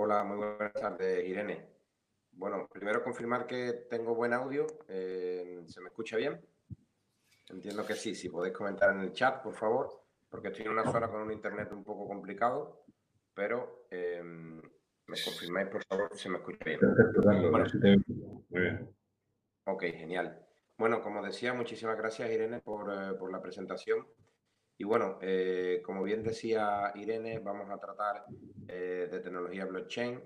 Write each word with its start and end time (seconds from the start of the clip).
Hola, 0.00 0.22
muy 0.22 0.36
buenas 0.36 0.72
tardes, 0.74 1.26
Irene. 1.26 1.66
Bueno, 2.30 2.68
primero 2.72 3.02
confirmar 3.02 3.48
que 3.48 3.86
tengo 3.90 4.14
buen 4.14 4.32
audio. 4.32 4.64
Eh, 4.86 5.64
¿Se 5.66 5.80
me 5.80 5.88
escucha 5.88 6.16
bien? 6.16 6.40
Entiendo 7.48 7.84
que 7.84 7.94
sí. 7.94 8.14
Si 8.14 8.28
podéis 8.28 8.54
comentar 8.54 8.94
en 8.94 9.00
el 9.00 9.12
chat, 9.12 9.42
por 9.42 9.56
favor, 9.56 10.04
porque 10.30 10.48
estoy 10.48 10.66
en 10.66 10.70
una 10.70 10.84
zona 10.84 11.08
con 11.08 11.22
un 11.22 11.32
internet 11.32 11.72
un 11.72 11.82
poco 11.82 12.06
complicado, 12.06 12.84
pero 13.34 13.86
eh, 13.90 14.22
me 14.22 15.16
confirmáis, 15.24 15.66
por 15.66 15.84
favor, 15.84 16.10
si 16.12 16.20
se 16.20 16.28
me 16.28 16.38
escucha 16.38 16.64
bien. 16.64 16.78
muy 18.50 18.60
bien. 18.60 18.96
Ok, 19.64 19.82
genial. 19.82 20.46
Bueno, 20.76 21.02
como 21.02 21.24
decía, 21.24 21.54
muchísimas 21.54 21.98
gracias, 21.98 22.30
Irene, 22.30 22.60
por, 22.60 22.88
eh, 22.88 23.14
por 23.18 23.32
la 23.32 23.42
presentación. 23.42 24.06
Y 24.80 24.84
bueno, 24.84 25.18
eh, 25.20 25.82
como 25.84 26.04
bien 26.04 26.22
decía 26.22 26.92
Irene, 26.94 27.40
vamos 27.40 27.68
a 27.68 27.80
tratar 27.80 28.24
eh, 28.68 29.08
de 29.10 29.18
tecnología 29.18 29.64
blockchain, 29.64 30.22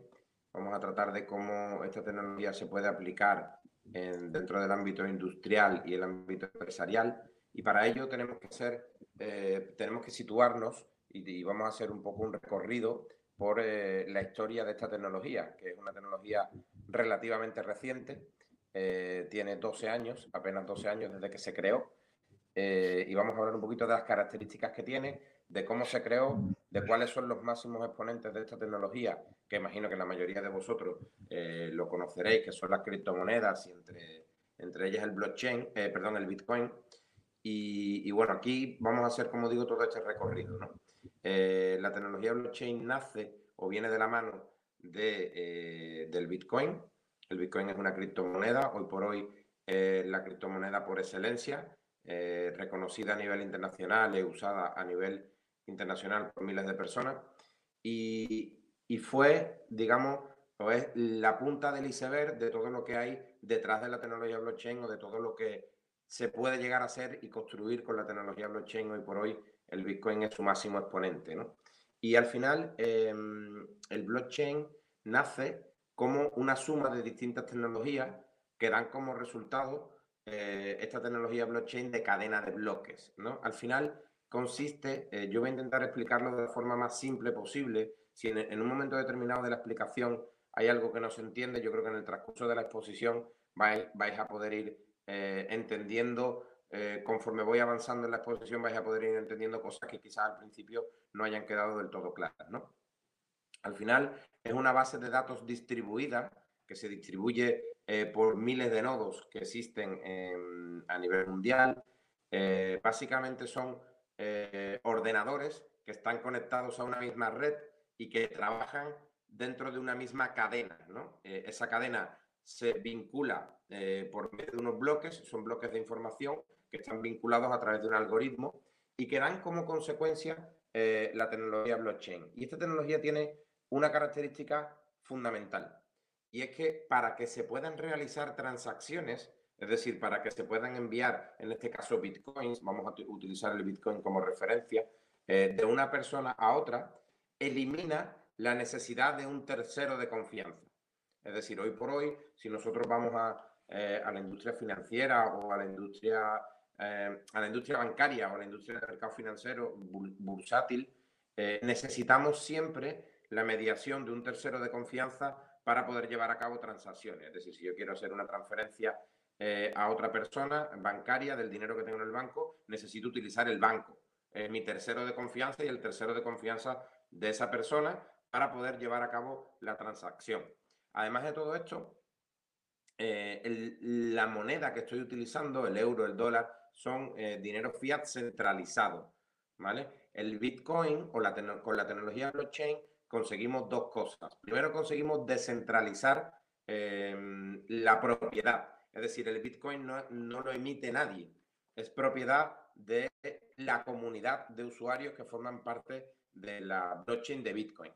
vamos 0.52 0.74
a 0.74 0.78
tratar 0.78 1.10
de 1.10 1.24
cómo 1.24 1.82
esta 1.84 2.04
tecnología 2.04 2.52
se 2.52 2.66
puede 2.66 2.86
aplicar 2.86 3.60
dentro 3.84 4.60
del 4.60 4.70
ámbito 4.70 5.06
industrial 5.06 5.82
y 5.86 5.94
el 5.94 6.02
ámbito 6.02 6.50
empresarial. 6.52 7.22
Y 7.54 7.62
para 7.62 7.86
ello 7.86 8.08
tenemos 8.08 8.38
que 8.38 8.46
hacer, 8.46 8.92
eh, 9.18 9.74
tenemos 9.76 10.04
que 10.04 10.10
situarnos 10.10 10.86
y, 11.08 11.42
vamos 11.42 11.64
a 11.64 11.70
hacer 11.70 11.90
un 11.90 12.02
poco 12.02 12.22
un 12.22 12.34
recorrido 12.34 13.08
por 13.36 13.56
la 13.58 14.20
historia 14.20 14.64
de 14.64 14.72
esta 14.72 14.88
tecnología, 14.88 15.56
que 15.56 15.70
es 15.70 15.78
una 15.78 15.92
tecnología 15.92 16.48
relativamente 16.88 17.62
reciente, 17.62 18.28
tiene 18.72 19.56
12 19.56 19.88
años, 19.88 20.28
apenas 20.32 20.66
12 20.66 20.88
años 20.88 21.12
desde 21.12 21.30
que 21.30 21.38
se 21.38 21.52
creó 21.52 21.90
eh, 22.54 23.06
y 23.08 23.14
vamos 23.14 23.34
a 23.34 23.38
hablar 23.38 23.54
un 23.54 23.60
poquito 23.60 23.86
de 23.86 23.94
las 23.94 24.02
características 24.02 24.72
que 24.72 24.82
tiene, 24.82 25.20
de 25.48 25.64
cómo 25.64 25.84
se 25.84 26.02
creó, 26.02 26.38
de 26.70 26.86
cuáles 26.86 27.10
son 27.10 27.28
los 27.28 27.42
máximos 27.42 27.84
exponentes 27.86 28.32
de 28.32 28.40
esta 28.40 28.58
tecnología, 28.58 29.18
que 29.48 29.56
imagino 29.56 29.88
que 29.88 29.96
la 29.96 30.04
mayoría 30.04 30.40
de 30.42 30.48
vosotros 30.48 30.98
eh, 31.30 31.70
lo 31.72 31.88
conoceréis, 31.88 32.44
que 32.44 32.52
son 32.52 32.70
las 32.70 32.82
criptomonedas 32.82 33.66
y 33.66 33.72
entre, 33.72 34.26
entre 34.58 34.88
ellas 34.88 35.04
el 35.04 35.12
blockchain, 35.12 35.68
eh, 35.74 35.88
perdón, 35.88 36.16
el 36.16 36.26
Bitcoin. 36.26 36.70
Y, 37.44 38.08
bueno, 38.12 38.34
aquí 38.34 38.76
vamos 38.78 39.02
a 39.02 39.08
hacer, 39.08 39.28
como 39.28 39.48
digo, 39.48 39.66
todo 39.66 39.82
este 39.82 40.00
recorrido. 40.00 40.60
la 41.24 41.92
tecnología 41.92 42.34
blockchain 42.34 42.86
nace 42.86 43.34
o 43.56 43.68
viene 43.68 43.90
de 43.90 43.98
la 43.98 44.06
mano 44.06 44.44
de, 44.78 46.08
del 46.08 46.28
Bitcoin. 46.28 46.80
El 47.28 47.38
Bitcoin 47.38 47.70
es 47.70 47.76
una 47.76 47.94
criptomoneda, 47.94 48.72
hoy 48.72 48.84
por 48.84 49.02
hoy 49.02 49.28
la 49.66 50.22
criptomoneda 50.22 50.84
por 50.84 51.00
excelencia. 51.00 51.68
Eh, 52.04 52.52
reconocida 52.56 53.14
a 53.14 53.16
nivel 53.16 53.42
internacional 53.42 54.12
usada 54.24 54.74
a 54.76 54.84
nivel 54.84 55.24
internacional 55.66 56.32
por 56.34 56.42
miles 56.44 56.66
de 56.66 56.74
personas. 56.74 57.16
Y, 57.82 58.58
fue, 59.00 59.64
digamos, 59.70 60.20
es 60.70 60.90
la 60.94 61.38
punta 61.38 61.72
del 61.72 61.86
iceberg 61.86 62.38
de 62.38 62.50
todo 62.50 62.68
lo 62.70 62.84
que 62.84 62.96
hay 62.96 63.36
detrás 63.40 63.82
de 63.82 63.88
la 63.88 64.00
tecnología 64.00 64.38
blockchain 64.38 64.78
o 64.84 64.88
de 64.88 64.98
todo 64.98 65.18
lo 65.18 65.34
que 65.34 65.70
se 66.06 66.28
puede 66.28 66.58
llegar 66.58 66.82
a 66.82 66.86
hacer 66.86 67.18
y 67.22 67.30
construir 67.30 67.82
con 67.82 67.96
la 67.96 68.06
tecnología 68.06 68.48
blockchain. 68.48 68.90
Hoy 68.90 69.00
por 69.00 69.18
hoy 69.18 69.38
el 69.68 69.82
Bitcoin 69.82 70.24
es 70.24 70.34
su 70.34 70.42
máximo 70.42 70.78
exponente. 70.78 71.36
Y 72.00 72.16
al 72.16 72.26
final, 72.26 72.74
em, 72.76 73.66
el 73.88 74.02
blockchain 74.02 74.68
nace 75.04 75.72
como 75.94 76.28
una 76.30 76.56
suma 76.56 76.94
de 76.94 77.02
distintas 77.02 77.46
tecnologías 77.46 78.14
que 78.58 78.70
dan 78.70 78.90
como 78.90 79.14
resultado 79.14 80.01
eh, 80.24 80.78
esta 80.80 81.02
tecnología 81.02 81.46
blockchain 81.46 81.90
de 81.90 82.02
cadena 82.02 82.40
de 82.40 82.52
bloques. 82.52 83.12
¿no? 83.16 83.40
Al 83.42 83.52
final 83.52 84.00
consiste, 84.28 85.08
eh, 85.10 85.28
yo 85.28 85.40
voy 85.40 85.48
a 85.48 85.52
intentar 85.52 85.82
explicarlo 85.82 86.36
de 86.36 86.42
la 86.42 86.48
forma 86.48 86.76
más 86.76 86.98
simple 86.98 87.32
posible. 87.32 87.94
Si 88.12 88.28
en, 88.28 88.60
un 88.60 88.68
momento 88.68 88.96
determinado 88.96 89.42
de 89.42 89.50
la 89.50 89.56
explicación 89.56 90.22
hay 90.52 90.68
algo 90.68 90.92
que 90.92 91.00
no 91.00 91.10
se 91.10 91.22
entiende, 91.22 91.62
yo 91.62 91.70
creo 91.72 91.82
que 91.82 91.90
en 91.90 91.96
el 91.96 92.04
transcurso 92.04 92.46
de 92.46 92.54
la 92.54 92.62
exposición 92.62 93.26
vais, 93.54 94.18
a 94.18 94.26
poder 94.28 94.52
ir 94.52 94.86
eh, 95.06 95.46
entendiendo, 95.50 96.46
conforme 97.04 97.42
voy 97.42 97.58
avanzando 97.58 98.06
en 98.06 98.12
la 98.12 98.16
exposición, 98.18 98.62
vais 98.62 98.76
a 98.76 98.82
poder 98.82 99.04
ir 99.04 99.16
entendiendo 99.16 99.60
cosas 99.60 99.90
que 99.90 100.00
quizás 100.00 100.30
al 100.30 100.38
principio 100.38 100.86
no 101.12 101.24
hayan 101.24 101.44
quedado 101.44 101.76
del 101.76 101.90
todo 101.90 102.14
claras. 102.14 102.48
¿no? 102.48 102.74
Al 103.62 103.74
final 103.76 104.14
es 104.42 104.52
una 104.52 104.72
base 104.72 104.98
de 104.98 105.10
datos 105.10 105.44
distribuida 105.46 106.30
que 106.66 106.74
se 106.74 106.88
distribuye 106.88 107.71
eh, 107.94 108.06
por 108.06 108.38
miles 108.38 108.70
de 108.70 108.80
nodos 108.80 109.28
que 109.30 109.40
existen 109.40 110.00
a 110.88 110.98
nivel 110.98 111.26
mundial. 111.26 111.84
Eh, 112.30 112.80
básicamente 112.82 113.46
son 113.46 113.78
eh, 114.16 114.80
ordenadores 114.84 115.62
que 115.84 115.90
están 115.90 116.22
conectados 116.22 116.80
a 116.80 116.84
una 116.84 116.98
misma 116.98 117.28
red 117.28 117.52
y 117.98 118.08
que 118.08 118.28
trabajan 118.28 118.96
dentro 119.28 119.70
de 119.70 119.78
una 119.78 119.94
misma 119.94 120.32
cadena. 120.32 120.78
esa 121.22 121.68
cadena 121.68 122.18
se 122.42 122.72
vincula 122.72 123.58
por 124.10 124.32
medio 124.32 124.52
de 124.52 124.58
unos 124.58 124.78
bloques, 124.78 125.14
son 125.14 125.44
bloques 125.44 125.70
de 125.70 125.78
información 125.78 126.40
que 126.70 126.78
están 126.78 127.02
vinculados 127.02 127.52
a 127.52 127.60
través 127.60 127.82
de 127.82 127.88
un 127.88 127.94
algoritmo 127.94 128.62
y 128.96 129.06
que 129.06 129.20
dan 129.20 129.42
como 129.42 129.66
consecuencia 129.66 130.50
la 130.72 131.28
tecnología 131.28 131.76
blockchain. 131.76 132.32
Y 132.36 132.44
esta 132.44 132.56
tecnología 132.56 133.02
tiene 133.02 133.36
una 133.68 133.92
característica 133.92 134.80
fundamental 135.02 135.81
y 136.32 136.40
es 136.40 136.50
que 136.50 136.86
para 136.88 137.14
que 137.14 137.26
se 137.26 137.44
puedan 137.44 137.76
realizar 137.76 138.34
transacciones, 138.34 139.30
es 139.58 139.68
decir, 139.68 140.00
para 140.00 140.22
que 140.22 140.30
se 140.30 140.44
puedan 140.44 140.74
enviar, 140.74 141.36
en 141.38 141.52
este 141.52 141.70
caso, 141.70 142.00
bitcoins, 142.00 142.62
vamos 142.62 142.86
a 142.86 142.94
utilizar 143.06 143.54
el 143.54 143.62
bitcoin 143.62 144.00
como 144.00 144.20
referencia, 144.20 144.88
eh, 145.28 145.54
de 145.54 145.64
una 145.64 145.90
persona 145.90 146.30
a 146.30 146.56
otra, 146.56 146.98
elimina 147.38 148.16
la 148.38 148.54
necesidad 148.54 149.14
de 149.14 149.26
un 149.26 149.44
tercero 149.44 149.98
de 149.98 150.08
confianza. 150.08 150.66
Es 151.22 151.34
decir, 151.34 151.60
hoy 151.60 151.70
por 151.70 151.90
hoy, 151.90 152.16
si 152.34 152.48
nosotros 152.48 152.88
vamos 152.88 153.12
a, 153.14 153.46
eh, 153.68 154.02
la 154.02 154.18
industria 154.18 154.54
financiera 154.54 155.34
o 155.34 155.52
a 155.52 155.58
la 155.58 155.66
industria, 155.66 156.40
eh, 156.78 157.24
a 157.32 157.40
la 157.40 157.46
industria 157.46 157.78
bancaria 157.78 158.32
o 158.32 158.34
a 158.34 158.38
la 158.38 158.44
industria 158.44 158.80
del 158.80 158.88
mercado 158.88 159.12
financiero 159.12 159.74
bursátil, 159.76 160.92
necesitamos 161.62 162.44
siempre 162.44 163.20
la 163.30 163.42
mediación 163.42 164.04
de 164.04 164.12
un 164.12 164.22
tercero 164.22 164.60
de 164.60 164.70
confianza 164.70 165.51
para 165.64 165.86
poder 165.86 166.08
llevar 166.08 166.30
a 166.30 166.38
cabo 166.38 166.58
transacciones. 166.58 167.26
Es 167.26 167.34
decir, 167.34 167.54
si 167.54 167.64
yo 167.64 167.74
quiero 167.74 167.92
hacer 167.92 168.12
una 168.12 168.26
transferencia 168.26 168.98
eh, 169.38 169.72
a 169.74 169.90
otra 169.90 170.10
persona 170.10 170.70
bancaria 170.76 171.36
del 171.36 171.50
dinero 171.50 171.76
que 171.76 171.82
tengo 171.82 171.98
en 171.98 172.04
el 172.04 172.12
banco, 172.12 172.62
necesito 172.68 173.08
utilizar 173.08 173.48
el 173.48 173.58
banco. 173.58 173.98
Es 174.30 174.50
mi 174.50 174.64
tercero 174.64 175.04
de 175.04 175.14
confianza 175.14 175.64
y 175.64 175.68
el 175.68 175.80
tercero 175.80 176.14
de 176.14 176.22
confianza 176.22 176.84
de 177.10 177.28
esa 177.28 177.50
persona 177.50 178.00
para 178.30 178.50
poder 178.52 178.78
llevar 178.78 179.02
a 179.02 179.10
cabo 179.10 179.56
la 179.60 179.76
transacción. 179.76 180.44
Además 180.94 181.24
de 181.24 181.32
todo 181.32 181.54
esto, 181.54 181.98
eh, 182.96 183.42
la 183.80 184.26
moneda 184.26 184.72
que 184.72 184.80
estoy 184.80 185.00
utilizando, 185.00 185.66
el 185.66 185.76
euro, 185.76 186.06
el 186.06 186.16
dólar, 186.16 186.50
son 186.72 187.12
eh, 187.16 187.38
dinero 187.42 187.70
fiat 187.72 188.04
centralizado. 188.06 189.14
¿vale? 189.58 189.88
El 190.12 190.38
Bitcoin 190.38 191.08
o 191.12 191.20
la 191.20 191.34
con 191.62 191.76
la 191.76 191.86
tecnología 191.86 192.30
blockchain 192.30 192.78
conseguimos 193.12 193.68
dos 193.68 193.90
cosas. 193.90 194.34
Primero 194.40 194.72
conseguimos 194.72 195.26
descentralizar 195.26 196.32
em, 196.66 197.62
la 197.68 198.00
propiedad. 198.00 198.70
Es 198.90 199.02
decir, 199.02 199.28
el 199.28 199.42
Bitcoin 199.42 199.86
no, 199.86 200.40
lo 200.40 200.50
emite 200.50 200.90
nadie. 200.90 201.30
Es 201.76 201.90
propiedad 201.90 202.56
de 202.74 203.10
la 203.58 203.84
comunidad 203.84 204.48
de 204.48 204.64
usuarios 204.64 205.12
que 205.12 205.24
forman 205.24 205.62
parte 205.62 206.14
de 206.32 206.62
la 206.62 207.04
blockchain 207.06 207.42
de 207.42 207.52
Bitcoin. 207.52 207.92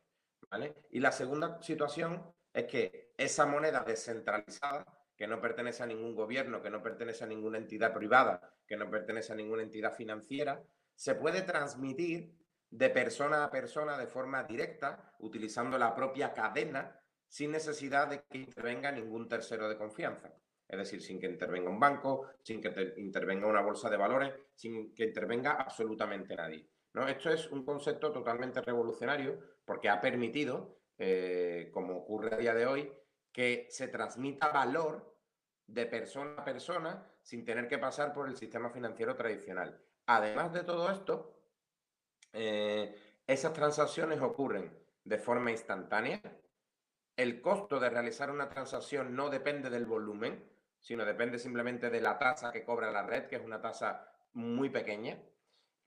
Y 0.91 1.01
la 1.01 1.13
segunda 1.13 1.63
situación 1.63 2.23
es 2.53 2.65
que 2.67 3.15
esa 3.17 3.47
moneda 3.47 3.85
descentralizada, 3.85 4.85
que 5.17 5.27
no 5.27 5.41
pertenece 5.41 5.83
a 5.83 5.87
ningún 5.87 6.15
gobierno, 6.15 6.61
que 6.61 6.69
no 6.69 6.83
pertenece 6.83 7.25
a 7.25 7.27
ninguna 7.27 7.57
entidad 7.57 7.95
privada, 7.95 8.53
que 8.67 8.77
no 8.77 8.91
pertenece 8.91 9.33
a 9.33 9.37
ninguna 9.37 9.63
entidad 9.63 9.95
financiera, 9.95 10.63
se 10.95 11.15
puede 11.15 11.41
transmitir 11.41 12.35
de 12.77 12.91
persona 12.91 13.43
a 13.43 13.51
persona 13.51 13.97
de 13.97 14.07
forma 14.07 14.43
directa, 14.45 15.15
utilizando 15.21 15.79
la 15.79 15.95
propia 15.95 16.35
cadena, 16.35 17.01
sin 17.27 17.51
necesidad 17.51 18.09
de 18.09 18.23
que 18.25 18.39
intervenga 18.39 18.93
ningún 18.93 19.29
tercero 19.29 19.67
de 19.69 19.79
confianza. 19.79 20.31
Es 20.69 20.79
decir, 20.79 21.01
sin 21.01 21.19
que 21.19 21.27
intervenga 21.27 21.71
un 21.71 21.81
banco, 21.81 22.29
sin 22.43 22.61
que 22.61 22.95
intervenga 22.99 23.47
una 23.47 23.63
bolsa 23.63 23.89
de 23.89 23.97
valores, 23.97 24.35
sin 24.55 24.95
que 24.95 25.05
intervenga 25.05 25.53
absolutamente 25.53 26.37
nadie. 26.37 26.69
¿no? 26.93 27.09
Esto 27.09 27.31
es 27.31 27.51
un 27.51 27.65
concepto 27.65 28.13
totalmente 28.13 28.61
revolucionario 28.61 29.39
porque 29.65 29.89
ha 29.89 30.01
permitido, 30.01 30.77
eh, 30.99 31.71
como 31.73 31.97
ocurre 31.97 32.35
a 32.35 32.39
día 32.39 32.55
de 32.55 32.67
hoy, 32.67 32.93
que 33.33 33.69
se 33.71 33.89
transmita 33.89 34.49
valor 34.49 35.17
de 35.67 35.87
persona 35.87 36.43
a 36.43 36.45
persona 36.45 37.11
sin 37.23 37.45
tener 37.45 37.69
que 37.69 37.79
pasar 37.79 38.13
por 38.13 38.29
el 38.29 38.37
sistema 38.37 38.69
financiero 38.71 39.17
tradicional. 39.17 39.81
Además 40.07 40.53
de 40.53 40.63
todo 40.63 40.91
esto, 40.91 41.36
eh, 42.37 42.95
esas 43.27 43.55
transacciones 43.55 44.21
ocurren 44.21 44.71
de 45.05 45.19
forma 45.19 45.51
instantánea. 45.51 46.21
El 47.17 47.41
costo 47.41 47.81
de 47.81 47.89
realizar 47.89 48.31
una 48.31 48.51
transacción 48.51 49.17
no 49.17 49.31
depende 49.31 49.71
del 49.71 49.87
volumen, 49.87 50.45
sino 50.79 51.07
depende 51.07 51.39
simplemente 51.39 51.89
de 51.89 52.03
la 52.03 52.19
tasa 52.19 52.53
que 52.53 52.63
cobra 52.63 52.93
la 52.93 53.05
red, 53.05 53.27
que 53.27 53.37
es 53.37 53.45
una 53.45 53.61
tasa 53.61 54.07
muy 54.35 54.69
pequeña. 54.69 55.19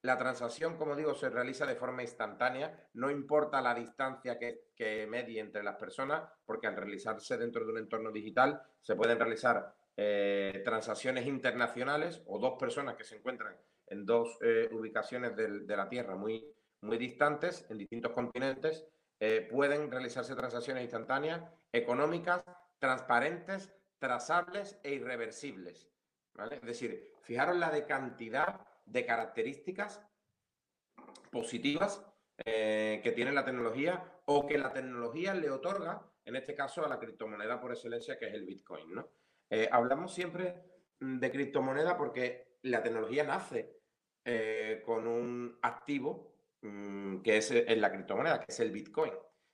la 0.02 0.18
transacción, 0.18 0.78
como 0.78 0.96
digo, 0.96 1.14
se 1.14 1.30
realiza 1.30 1.66
de 1.66 1.76
forma 1.76 2.02
instantánea, 2.02 2.88
no 2.94 3.12
importa 3.12 3.62
la 3.62 3.76
distancia 3.76 4.40
que, 4.40 4.72
que 4.74 5.06
medie 5.08 5.42
entre 5.42 5.62
las 5.62 5.76
personas, 5.76 6.24
porque 6.46 6.68
al 6.68 6.78
realizarse 6.78 7.38
dentro 7.38 7.66
de 7.66 7.72
un 7.74 7.80
entorno 7.80 8.10
digital 8.10 8.64
se 8.82 8.96
pueden 8.96 9.20
realizar 9.20 9.76
eh, 9.98 10.62
transacciones 10.64 11.28
internacionales 11.28 12.24
o 12.28 12.40
dos 12.40 12.58
personas 12.58 12.96
que 12.96 13.04
se 13.04 13.18
encuentran 13.18 13.54
en 13.90 14.06
dos 14.06 14.38
eh, 14.42 14.70
ubicaciones 14.72 15.36
de 15.36 15.78
la 15.78 15.90
Tierra 15.90 16.16
muy, 16.16 16.46
muy 16.82 16.98
distantes, 16.98 17.66
en 17.70 17.78
distintos 17.78 18.12
continentes, 18.12 18.86
eh, 19.20 19.48
pueden 19.52 19.92
realizarse 19.92 20.36
transacciones 20.36 20.84
instantáneas, 20.84 21.44
económicas, 21.72 22.44
transparentes, 22.80 23.72
trazables 24.00 24.80
e 24.84 24.94
irreversibles. 24.94 25.90
Es 26.52 26.62
decir, 26.62 27.12
fijaros 27.24 27.58
la 27.58 27.70
de 27.70 27.86
cantidad 27.86 28.62
de 28.86 29.06
características 29.06 30.02
positivas 31.32 32.06
que 32.38 33.14
tiene 33.14 33.34
la 33.34 33.44
tecnología 33.44 34.02
o 34.24 34.48
que 34.48 34.58
la 34.58 34.72
tecnología 34.72 35.34
le 35.34 35.50
otorga, 35.50 36.02
en 36.24 36.38
este 36.38 36.56
caso, 36.56 36.86
a 36.86 36.88
la 36.88 36.98
criptomoneda 36.98 37.60
por 37.60 37.72
excelencia, 37.72 38.18
que 38.18 38.28
es 38.28 38.34
el 38.34 38.46
Bitcoin. 38.46 38.96
¿no? 38.96 39.10
Eh, 39.50 39.68
hablamos 39.72 40.14
siempre 40.14 40.62
mm, 41.00 41.20
de 41.20 41.32
criptomoneda 41.32 41.98
porque 41.98 42.58
la 42.64 42.84
tecnología 42.84 43.24
nace 43.24 43.79
eh, 44.26 44.82
con 44.86 45.08
un 45.08 45.58
activo 45.62 46.34
mm, 46.62 47.20
que 47.22 47.38
es, 47.38 47.52
en 47.52 47.82
la 47.82 47.92
criptomoneda, 47.92 48.40
que 48.40 48.52
es 48.52 48.60
el 48.60 48.72
Bitcoin. 48.72 49.14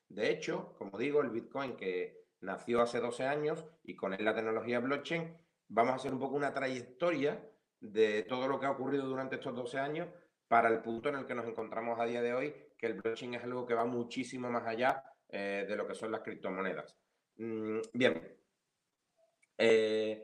De 0.09 0.29
hecho, 0.29 0.73
como 0.77 0.97
digo, 0.97 1.21
el 1.21 1.29
Bitcoin 1.29 1.75
que 1.75 2.25
nació 2.41 2.81
hace 2.81 2.99
12 2.99 3.25
años 3.25 3.65
y 3.83 3.95
con 3.95 4.13
él 4.13 4.23
la 4.23 4.35
tecnología 4.35 4.79
blockchain, 4.79 5.35
vamos 5.67 5.93
a 5.93 5.95
hacer 5.95 6.13
un 6.13 6.19
poco 6.19 6.35
una 6.35 6.53
trayectoria 6.53 7.41
de 7.79 8.23
todo 8.23 8.47
lo 8.47 8.59
que 8.59 8.65
ha 8.65 8.71
ocurrido 8.71 9.05
durante 9.05 9.35
estos 9.35 9.55
12 9.55 9.79
años 9.79 10.07
para 10.47 10.69
el 10.69 10.81
punto 10.81 11.09
en 11.09 11.15
el 11.15 11.25
que 11.25 11.35
nos 11.35 11.47
encontramos 11.47 11.99
a 11.99 12.05
día 12.05 12.21
de 12.21 12.33
hoy, 12.33 12.55
que 12.77 12.87
el 12.87 13.01
blockchain 13.01 13.33
es 13.33 13.43
algo 13.43 13.65
que 13.65 13.73
va 13.73 13.85
muchísimo 13.85 14.49
más 14.49 14.65
allá 14.67 15.03
eh, 15.29 15.65
de 15.67 15.75
lo 15.75 15.87
que 15.87 15.95
son 15.95 16.11
las 16.11 16.21
criptomonedas. 16.21 16.95
Mm, 17.37 17.79
bien, 17.93 18.37
eh, 19.57 20.23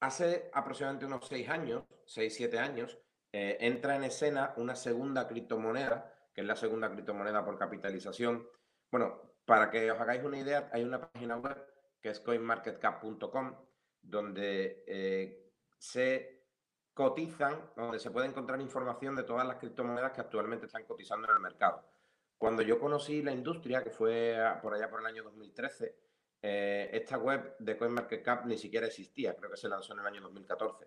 hace 0.00 0.50
aproximadamente 0.52 1.06
unos 1.06 1.26
seis 1.26 1.48
años, 1.48 1.84
seis, 2.04 2.34
siete 2.34 2.58
años, 2.58 2.98
eh, 3.32 3.58
entra 3.60 3.96
en 3.96 4.04
escena 4.04 4.54
una 4.56 4.74
segunda 4.74 5.26
criptomoneda, 5.28 6.12
que 6.34 6.40
es 6.40 6.46
la 6.46 6.56
segunda 6.56 6.90
criptomoneda 6.90 7.44
por 7.44 7.58
capitalización. 7.58 8.48
Bueno, 8.90 9.34
para 9.44 9.70
que 9.70 9.90
os 9.90 10.00
hagáis 10.00 10.24
una 10.24 10.38
idea, 10.38 10.68
hay 10.72 10.82
una 10.82 11.00
página 11.10 11.36
web 11.36 11.56
que 12.00 12.10
es 12.10 12.20
coinmarketcap.com, 12.20 13.54
donde 14.02 14.84
eh, 14.86 15.52
se 15.78 16.40
cotizan, 16.94 17.70
donde 17.76 17.98
se 17.98 18.10
puede 18.10 18.26
encontrar 18.26 18.60
información 18.60 19.14
de 19.16 19.22
todas 19.22 19.46
las 19.46 19.56
criptomonedas 19.56 20.12
que 20.12 20.20
actualmente 20.20 20.66
están 20.66 20.84
cotizando 20.84 21.28
en 21.28 21.34
el 21.34 21.40
mercado. 21.40 21.84
Cuando 22.36 22.62
yo 22.62 22.80
conocí 22.80 23.22
la 23.22 23.32
industria, 23.32 23.84
que 23.84 23.90
fue 23.90 24.36
por 24.62 24.74
allá 24.74 24.88
por 24.88 25.00
el 25.00 25.06
año 25.06 25.22
2013, 25.22 25.94
eh, 26.42 26.88
esta 26.92 27.18
web 27.18 27.54
de 27.58 27.76
CoinMarketCap 27.76 28.46
ni 28.46 28.56
siquiera 28.56 28.86
existía, 28.86 29.36
creo 29.36 29.50
que 29.50 29.58
se 29.58 29.68
lanzó 29.68 29.92
en 29.92 30.00
el 30.00 30.06
año 30.06 30.22
2014. 30.22 30.86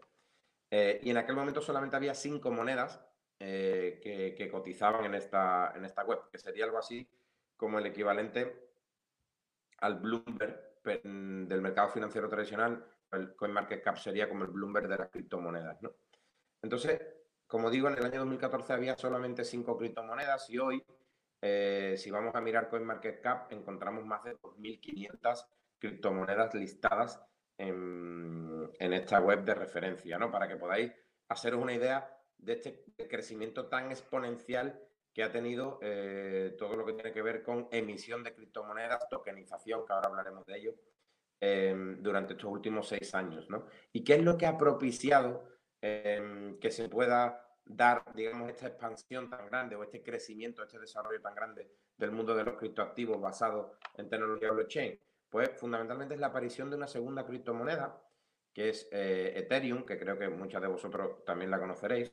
Eh, 0.75 0.99
y 1.03 1.11
en 1.11 1.17
aquel 1.17 1.35
momento 1.35 1.61
solamente 1.61 1.95
había 1.95 2.15
cinco 2.15 2.49
monedas 2.49 2.99
eh, 3.37 3.99
que, 4.35 4.49
cotizaban 4.49 5.05
en 5.05 5.13
esta, 5.13 5.71
en 5.75 5.85
esta 5.85 6.03
web, 6.03 6.21
que 6.31 6.39
sería 6.39 6.65
algo 6.65 6.79
así 6.79 7.07
como 7.55 7.77
el 7.77 7.85
equivalente 7.85 8.71
al 9.77 9.99
Bloomberg 9.99 10.81
del 10.83 11.61
mercado 11.61 11.89
financiero 11.89 12.27
tradicional. 12.27 12.83
El 13.11 13.35
CoinMarketCap 13.35 13.97
sería 13.97 14.27
como 14.27 14.45
el 14.45 14.49
Bloomberg 14.49 14.87
de 14.87 14.97
las 14.97 15.09
criptomonedas. 15.09 15.79
¿no? 15.83 15.91
Entonces, 16.63 16.99
como 17.45 17.69
digo, 17.69 17.87
en 17.87 17.99
el 17.99 18.05
año 18.05 18.21
2014 18.21 18.73
había 18.73 18.97
solamente 18.97 19.45
cinco 19.45 19.77
criptomonedas 19.77 20.49
y 20.49 20.57
hoy 20.57 20.83
eh, 21.39 21.93
si 21.99 22.09
vamos 22.09 22.33
a 22.33 22.41
mirar 22.41 22.67
CoinMarketCap, 22.69 23.51
encontramos 23.51 24.03
más 24.05 24.23
de 24.23 24.39
2.500 24.39 25.45
criptomonedas 25.77 26.55
listadas 26.55 27.21
en, 27.57 28.71
esta 28.79 29.19
web 29.19 29.43
de 29.43 29.53
referencia, 29.53 30.17
¿no? 30.17 30.31
Para 30.31 30.47
que 30.47 30.55
podáis 30.55 30.91
haceros 31.29 31.61
una 31.61 31.73
idea 31.73 32.09
de 32.37 32.53
este 32.53 32.83
crecimiento 33.09 33.67
tan 33.67 33.91
exponencial 33.91 34.79
que 35.13 35.23
ha 35.23 35.31
tenido 35.31 35.79
eh, 35.81 36.55
todo 36.57 36.75
lo 36.75 36.85
que 36.85 36.93
tiene 36.93 37.13
que 37.13 37.21
ver 37.21 37.43
con 37.43 37.67
emisión 37.71 38.23
de 38.23 38.33
criptomonedas, 38.33 39.07
tokenización, 39.09 39.85
que 39.85 39.93
ahora 39.93 40.09
hablaremos 40.09 40.45
de 40.45 40.57
ello, 40.57 40.75
em, 41.39 42.01
durante 42.01 42.33
estos 42.33 42.51
últimos 42.51 42.87
seis 42.87 43.13
años, 43.13 43.49
¿no? 43.49 43.67
¿Y 43.91 44.03
qué 44.03 44.15
es 44.15 44.23
lo 44.23 44.37
que 44.37 44.45
ha 44.47 44.57
propiciado 44.57 45.47
em, 45.81 46.57
que 46.59 46.71
se 46.71 46.87
pueda 46.89 47.45
dar, 47.65 48.03
digamos, 48.15 48.49
esta 48.49 48.67
expansión 48.67 49.29
tan 49.29 49.45
grande 49.47 49.75
o 49.75 49.83
este 49.83 50.01
crecimiento, 50.01 50.63
este 50.63 50.79
desarrollo 50.79 51.21
tan 51.21 51.35
grande 51.35 51.69
del 51.97 52.11
mundo 52.11 52.33
de 52.35 52.43
los 52.43 52.55
criptoactivos 52.55 53.19
basado 53.19 53.77
en 53.95 54.09
tecnología 54.09 54.51
blockchain? 54.51 54.99
Pues 55.33 55.49
fundamentalmente 55.57 56.13
es 56.13 56.19
la 56.19 56.27
aparición 56.27 56.69
de 56.69 56.75
una 56.75 56.85
segunda 56.85 57.25
criptomoneda, 57.25 57.99
que 58.53 58.69
es 58.69 58.87
eh, 58.91 59.33
Ethereum, 59.35 59.83
que 59.83 59.97
creo 59.97 60.15
que 60.15 60.29
muchos 60.29 60.61
de 60.61 60.67
vosotros 60.67 61.25
también 61.25 61.49
la 61.49 61.59
conoceréis, 61.59 62.11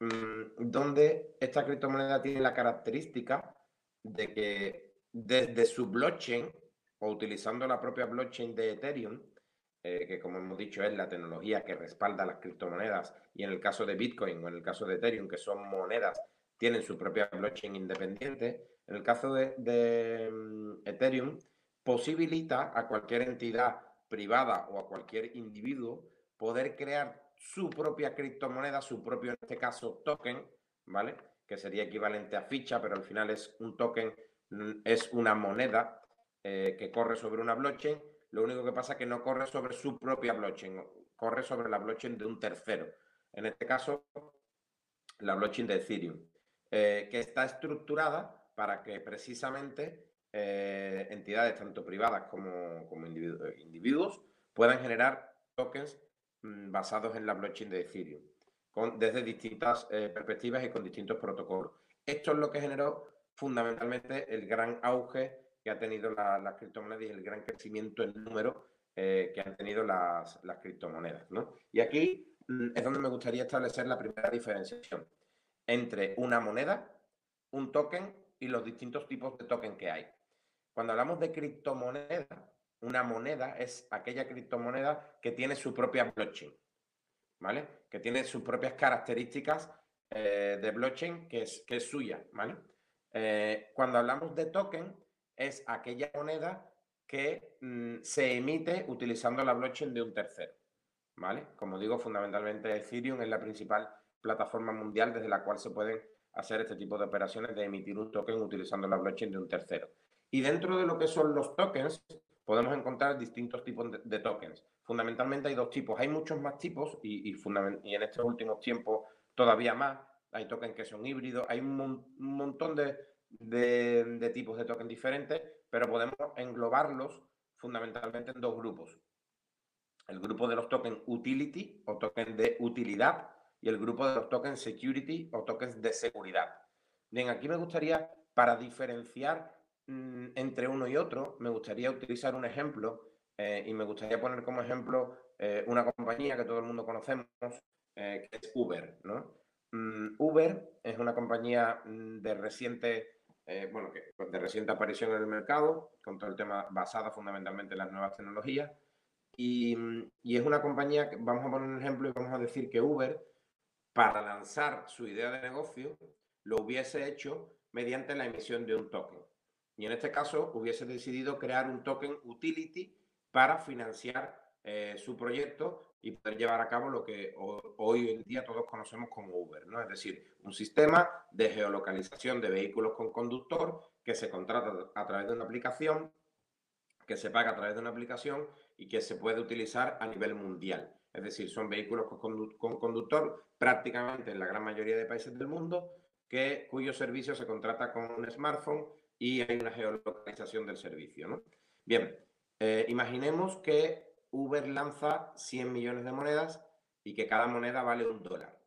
mm, 0.00 0.68
donde 0.68 1.36
esta 1.38 1.64
criptomoneda 1.64 2.20
tiene 2.20 2.40
la 2.40 2.52
característica 2.52 3.54
de 4.02 4.34
que 4.34 4.94
desde 5.12 5.64
su 5.64 5.86
blockchain 5.86 6.50
o 6.98 7.12
utilizando 7.12 7.68
la 7.68 7.80
propia 7.80 8.06
blockchain 8.06 8.52
de 8.52 8.72
Ethereum, 8.72 9.22
eh, 9.84 10.04
que 10.08 10.18
como 10.18 10.38
hemos 10.38 10.58
dicho 10.58 10.82
es 10.82 10.92
la 10.92 11.08
tecnología 11.08 11.64
que 11.64 11.76
respalda 11.76 12.26
las 12.26 12.38
criptomonedas, 12.38 13.14
y 13.32 13.44
en 13.44 13.50
el 13.50 13.60
caso 13.60 13.86
de 13.86 13.94
Bitcoin 13.94 14.42
o 14.42 14.48
en 14.48 14.56
el 14.56 14.62
caso 14.62 14.84
de 14.86 14.96
Ethereum, 14.96 15.28
que 15.28 15.38
son 15.38 15.68
monedas, 15.68 16.20
tienen 16.58 16.82
su 16.82 16.98
propia 16.98 17.30
blockchain 17.32 17.76
independiente, 17.76 18.80
en 18.88 18.96
el 18.96 19.04
caso 19.04 19.32
de, 19.32 20.28
mm, 20.32 20.80
Ethereum, 20.84 21.38
posibilita 21.82 22.72
a 22.74 22.86
cualquier 22.86 23.22
entidad 23.22 23.80
privada 24.08 24.68
o 24.70 24.78
a 24.78 24.86
cualquier 24.88 25.36
individuo 25.36 26.10
poder 26.36 26.76
crear 26.76 27.30
su 27.36 27.70
propia 27.70 28.14
criptomoneda, 28.14 28.80
su 28.82 29.02
propio, 29.02 29.32
en 29.32 29.38
este 29.40 29.56
caso, 29.56 30.02
token, 30.04 30.46
¿vale? 30.86 31.16
Que 31.46 31.56
sería 31.56 31.84
equivalente 31.84 32.36
a 32.36 32.42
ficha, 32.42 32.80
pero 32.80 32.96
al 32.96 33.02
final 33.02 33.30
es 33.30 33.56
un 33.60 33.76
token, 33.76 34.14
mm, 34.50 34.72
es 34.84 35.10
una 35.12 35.34
moneda 35.34 36.02
eh, 36.42 36.76
que 36.78 36.90
corre 36.90 37.16
sobre 37.16 37.42
una 37.42 37.54
blockchain 37.54 38.00
lo 38.32 38.44
único 38.44 38.64
que 38.64 38.72
pasa 38.72 38.92
es 38.92 38.98
que 38.98 39.06
no 39.06 39.22
corre 39.22 39.46
sobre 39.46 39.74
su 39.74 39.98
propia 39.98 40.32
blockchain, 40.32 40.82
corre 41.16 41.42
sobre 41.42 41.68
la 41.68 41.78
blockchain 41.78 42.16
de 42.16 42.26
un 42.26 42.38
tercero. 42.38 42.86
En 43.32 43.46
este 43.46 43.66
caso, 43.66 44.06
la 45.18 45.34
blockchain 45.34 45.66
de 45.66 45.74
Ethereum, 45.74 46.28
eh, 46.70 47.08
que 47.10 47.20
está 47.20 47.44
estructurada 47.44 48.50
para 48.54 48.82
que 48.82 49.00
precisamente 49.00 50.09
eh, 50.32 51.08
entidades 51.10 51.56
tanto 51.56 51.84
privadas 51.84 52.24
como, 52.24 52.86
como 52.88 53.06
individuos, 53.06 54.20
puedan 54.52 54.80
generar 54.80 55.34
tokens 55.54 55.98
mm, 56.42 56.70
basados 56.70 57.16
en 57.16 57.26
la 57.26 57.34
blockchain 57.34 57.70
de 57.70 57.80
Ethereum, 57.80 58.22
con, 58.70 58.98
desde 58.98 59.22
distintas 59.22 59.86
eh, 59.90 60.08
perspectivas 60.12 60.64
y 60.64 60.70
con 60.70 60.84
distintos 60.84 61.18
protocolos. 61.18 61.72
Esto 62.06 62.32
es 62.32 62.38
lo 62.38 62.50
que 62.50 62.60
generó 62.60 63.06
fundamentalmente 63.34 64.32
el 64.32 64.46
gran 64.46 64.78
auge 64.82 65.38
que 65.62 65.70
ha 65.70 65.78
tenido 65.78 66.10
las 66.12 66.54
criptomonedas 66.54 67.02
y 67.02 67.08
el 67.08 67.22
gran 67.22 67.42
crecimiento 67.42 68.02
en 68.02 68.24
número 68.24 68.66
eh, 68.96 69.32
que 69.34 69.40
han 69.40 69.56
tenido 69.56 69.84
las, 69.84 70.40
criptomonedas. 70.62 71.30
¿no? 71.30 71.54
Y 71.72 71.80
aquí 71.80 72.36
mm, 72.48 72.70
es 72.74 72.84
donde 72.84 72.98
me 72.98 73.08
gustaría 73.08 73.42
establecer 73.42 73.86
la 73.86 73.98
primera 73.98 74.30
diferenciación 74.30 75.06
entre 75.66 76.14
una 76.16 76.40
moneda, 76.40 76.90
un 77.50 77.70
token 77.70 78.14
y 78.38 78.48
los 78.48 78.64
distintos 78.64 79.06
tipos 79.06 79.38
de 79.38 79.44
token 79.44 79.76
que 79.76 79.90
hay. 79.90 80.06
Cuando 80.72 80.92
hablamos 80.92 81.20
de 81.20 81.32
criptomoneda, 81.32 82.52
una 82.80 83.02
moneda 83.02 83.58
es 83.58 83.86
aquella 83.90 84.26
criptomoneda 84.26 85.18
que 85.20 85.32
tiene 85.32 85.54
su 85.56 85.74
propia 85.74 86.12
blockchain, 86.14 86.52
¿vale? 87.40 87.66
Que 87.90 88.00
tiene 88.00 88.24
sus 88.24 88.42
propias 88.42 88.74
características 88.74 89.70
eh, 90.08 90.58
de 90.60 90.70
blockchain 90.70 91.28
que 91.28 91.42
es, 91.42 91.64
que 91.66 91.76
es 91.76 91.90
suya, 91.90 92.24
¿vale? 92.32 92.56
Eh, 93.12 93.70
cuando 93.74 93.98
hablamos 93.98 94.34
de 94.34 94.46
token, 94.46 94.96
es 95.36 95.64
aquella 95.66 96.10
moneda 96.14 96.70
que 97.06 97.56
mm, 97.60 98.02
se 98.02 98.34
emite 98.34 98.84
utilizando 98.88 99.42
la 99.42 99.54
blockchain 99.54 99.92
de 99.92 100.02
un 100.02 100.14
tercero. 100.14 100.52
¿Vale? 101.16 101.48
Como 101.56 101.78
digo, 101.78 101.98
fundamentalmente 101.98 102.74
Ethereum 102.74 103.20
es 103.20 103.28
la 103.28 103.40
principal 103.40 103.88
plataforma 104.20 104.72
mundial 104.72 105.12
desde 105.12 105.28
la 105.28 105.44
cual 105.44 105.58
se 105.58 105.70
pueden 105.70 106.00
hacer 106.34 106.60
este 106.60 106.76
tipo 106.76 106.96
de 106.96 107.04
operaciones 107.04 107.54
de 107.54 107.64
emitir 107.64 107.98
un 107.98 108.10
token 108.10 108.40
utilizando 108.40 108.88
la 108.88 108.96
blockchain 108.96 109.32
de 109.32 109.38
un 109.38 109.48
tercero. 109.48 109.90
Y 110.30 110.40
dentro 110.40 110.76
de 110.76 110.86
lo 110.86 110.98
que 110.98 111.08
son 111.08 111.34
los 111.34 111.56
tokens, 111.56 112.04
podemos 112.44 112.76
encontrar 112.76 113.18
distintos 113.18 113.64
tipos 113.64 113.90
de, 114.04 114.18
tokens. 114.20 114.64
Fundamentalmente 114.82 115.48
hay 115.48 115.54
dos 115.54 115.70
tipos. 115.70 115.98
Hay 115.98 116.08
muchos 116.08 116.40
más 116.40 116.58
tipos 116.58 116.98
y, 117.02 117.30
y, 117.30 117.94
en 117.94 118.02
estos 118.02 118.24
últimos 118.24 118.60
tiempos 118.60 119.04
todavía 119.34 119.74
más. 119.74 119.98
Hay 120.32 120.46
tokens 120.46 120.74
que 120.74 120.84
son 120.84 121.04
híbridos. 121.04 121.46
Hay 121.48 121.60
un 121.60 122.14
montón 122.18 122.76
de, 122.76 122.96
de, 123.28 124.30
tipos 124.34 124.56
de 124.56 124.64
tokens 124.64 124.88
diferentes, 124.88 125.42
pero 125.68 125.88
podemos 125.88 126.16
englobarlos 126.36 127.22
fundamentalmente 127.56 128.32
en 128.32 128.40
dos 128.40 128.56
grupos. 128.56 128.98
El 130.08 130.20
grupo 130.20 130.48
de 130.48 130.56
los 130.56 130.68
tokens 130.68 130.98
utility 131.06 131.82
o 131.86 131.98
tokens 131.98 132.36
de 132.36 132.56
utilidad, 132.60 133.30
y 133.60 133.68
el 133.68 133.78
grupo 133.78 134.08
de 134.08 134.14
los 134.14 134.28
tokens 134.28 134.60
security 134.60 135.28
o 135.32 135.44
tokens 135.44 135.80
de 135.80 135.92
seguridad. 135.92 136.54
Bien, 137.10 137.28
aquí 137.28 137.48
me 137.48 137.56
gustaría, 137.56 138.10
para 138.34 138.56
diferenciar 138.56 139.59
entre 139.86 140.68
uno 140.68 140.86
y 140.86 140.96
otro, 140.96 141.36
me 141.40 141.50
gustaría 141.50 141.90
utilizar 141.90 142.34
un 142.34 142.44
ejemplo 142.44 143.10
eh, 143.42 143.64
y 143.66 143.72
me 143.72 143.84
gustaría 143.84 144.20
poner 144.20 144.44
como 144.44 144.60
ejemplo 144.60 145.16
eh, 145.38 145.64
una 145.66 145.84
compañía 145.84 146.36
que 146.36 146.44
todo 146.44 146.58
el 146.58 146.66
mundo 146.66 146.84
conocemos, 146.84 147.26
eh, 147.96 148.28
que 148.30 148.36
es 148.36 148.52
Uber. 148.54 148.98
¿no? 149.04 149.34
Mm, 149.72 150.16
Uber 150.18 150.78
es 150.82 150.98
una 150.98 151.14
compañía 151.14 151.80
mm, 151.84 152.20
de 152.20 152.34
reciente, 152.34 153.20
bueno, 153.72 153.90
de 153.92 154.38
reciente 154.38 154.70
aparición 154.70 155.10
en 155.10 155.16
el 155.16 155.26
mercado, 155.26 155.96
con 156.04 156.18
todo 156.18 156.30
el 156.30 156.36
tema 156.36 156.68
basada 156.70 157.10
fundamentalmente 157.10 157.74
en 157.74 157.78
las 157.78 157.90
nuevas 157.90 158.14
tecnologías. 158.16 158.70
Y 159.36 159.74
es 160.22 160.42
una 160.42 160.62
compañía 160.62 161.08
que 161.08 161.16
vamos 161.16 161.44
a 161.44 161.50
poner 161.50 161.68
un 161.68 161.80
ejemplo 161.80 162.08
y 162.08 162.12
vamos 162.12 162.32
a 162.32 162.38
decir 162.38 162.68
que 162.68 162.80
Uber 162.80 163.18
para 163.92 164.22
lanzar 164.22 164.84
su 164.86 165.08
idea 165.08 165.30
de 165.30 165.40
negocio 165.40 165.96
lo 166.44 166.58
hubiese 166.62 167.08
hecho 167.08 167.56
mediante 167.72 168.14
la 168.14 168.26
emisión 168.26 168.66
de 168.66 168.76
un 168.76 168.90
token. 168.90 169.18
Y 169.80 169.86
en 169.86 169.92
este 169.92 170.10
caso 170.10 170.50
hubiese 170.52 170.84
decidido 170.84 171.38
crear 171.38 171.70
un 171.70 171.82
token 171.82 172.14
utility 172.24 172.94
para 173.30 173.56
financiar 173.56 174.38
eh, 174.62 174.96
su 174.98 175.16
proyecto 175.16 175.94
y 176.02 176.10
poder 176.10 176.36
llevar 176.36 176.60
a 176.60 176.68
cabo 176.68 176.90
lo 176.90 177.02
que 177.02 177.32
hoy 177.34 178.10
en 178.10 178.22
día 178.24 178.44
todos 178.44 178.66
conocemos 178.66 179.08
como 179.08 179.34
Uber, 179.34 179.66
¿no? 179.66 179.80
Es 179.80 179.88
decir, 179.88 180.36
un 180.42 180.52
sistema 180.52 181.08
de 181.30 181.48
geolocalización 181.48 182.42
de 182.42 182.50
vehículos 182.50 182.92
con 182.92 183.10
conductor 183.10 183.90
que 184.04 184.14
se 184.14 184.28
contrata 184.28 184.70
a 184.94 185.06
través 185.06 185.28
de 185.28 185.32
una 185.32 185.44
aplicación, 185.44 186.12
que 187.06 187.16
se 187.16 187.30
paga 187.30 187.52
a 187.52 187.56
través 187.56 187.74
de 187.74 187.80
una 187.80 187.88
aplicación 187.88 188.48
y 188.76 188.86
que 188.86 189.00
se 189.00 189.14
puede 189.14 189.40
utilizar 189.40 189.96
a 189.98 190.06
nivel 190.06 190.34
mundial. 190.34 190.94
Es 191.10 191.22
decir, 191.22 191.48
son 191.48 191.70
vehículos 191.70 192.06
con, 192.06 192.78
conductor 192.78 193.46
prácticamente 193.56 194.30
en 194.30 194.40
la 194.40 194.46
gran 194.46 194.62
mayoría 194.62 194.98
de 194.98 195.06
países 195.06 195.38
del 195.38 195.48
mundo, 195.48 195.90
que, 196.28 196.68
cuyo 196.70 196.92
servicio 196.92 197.34
se 197.34 197.46
contrata 197.46 197.94
con 197.94 198.10
un 198.10 198.30
smartphone 198.30 198.99
y 199.20 199.42
hay 199.42 199.58
una 199.60 199.70
geolocalización 199.70 200.66
del 200.66 200.78
servicio. 200.78 201.44
Bien, 201.84 202.18
eh, 202.58 202.86
imaginemos 202.88 203.58
que 203.58 204.14
Uber 204.30 204.66
lanza 204.66 205.32
100 205.36 205.70
millones 205.70 206.04
de 206.04 206.12
monedas 206.12 206.64
y 207.04 207.14
que 207.14 207.28
cada 207.28 207.46
moneda 207.46 207.82
vale 207.82 208.06
un 208.06 208.22
dólar. 208.22 208.58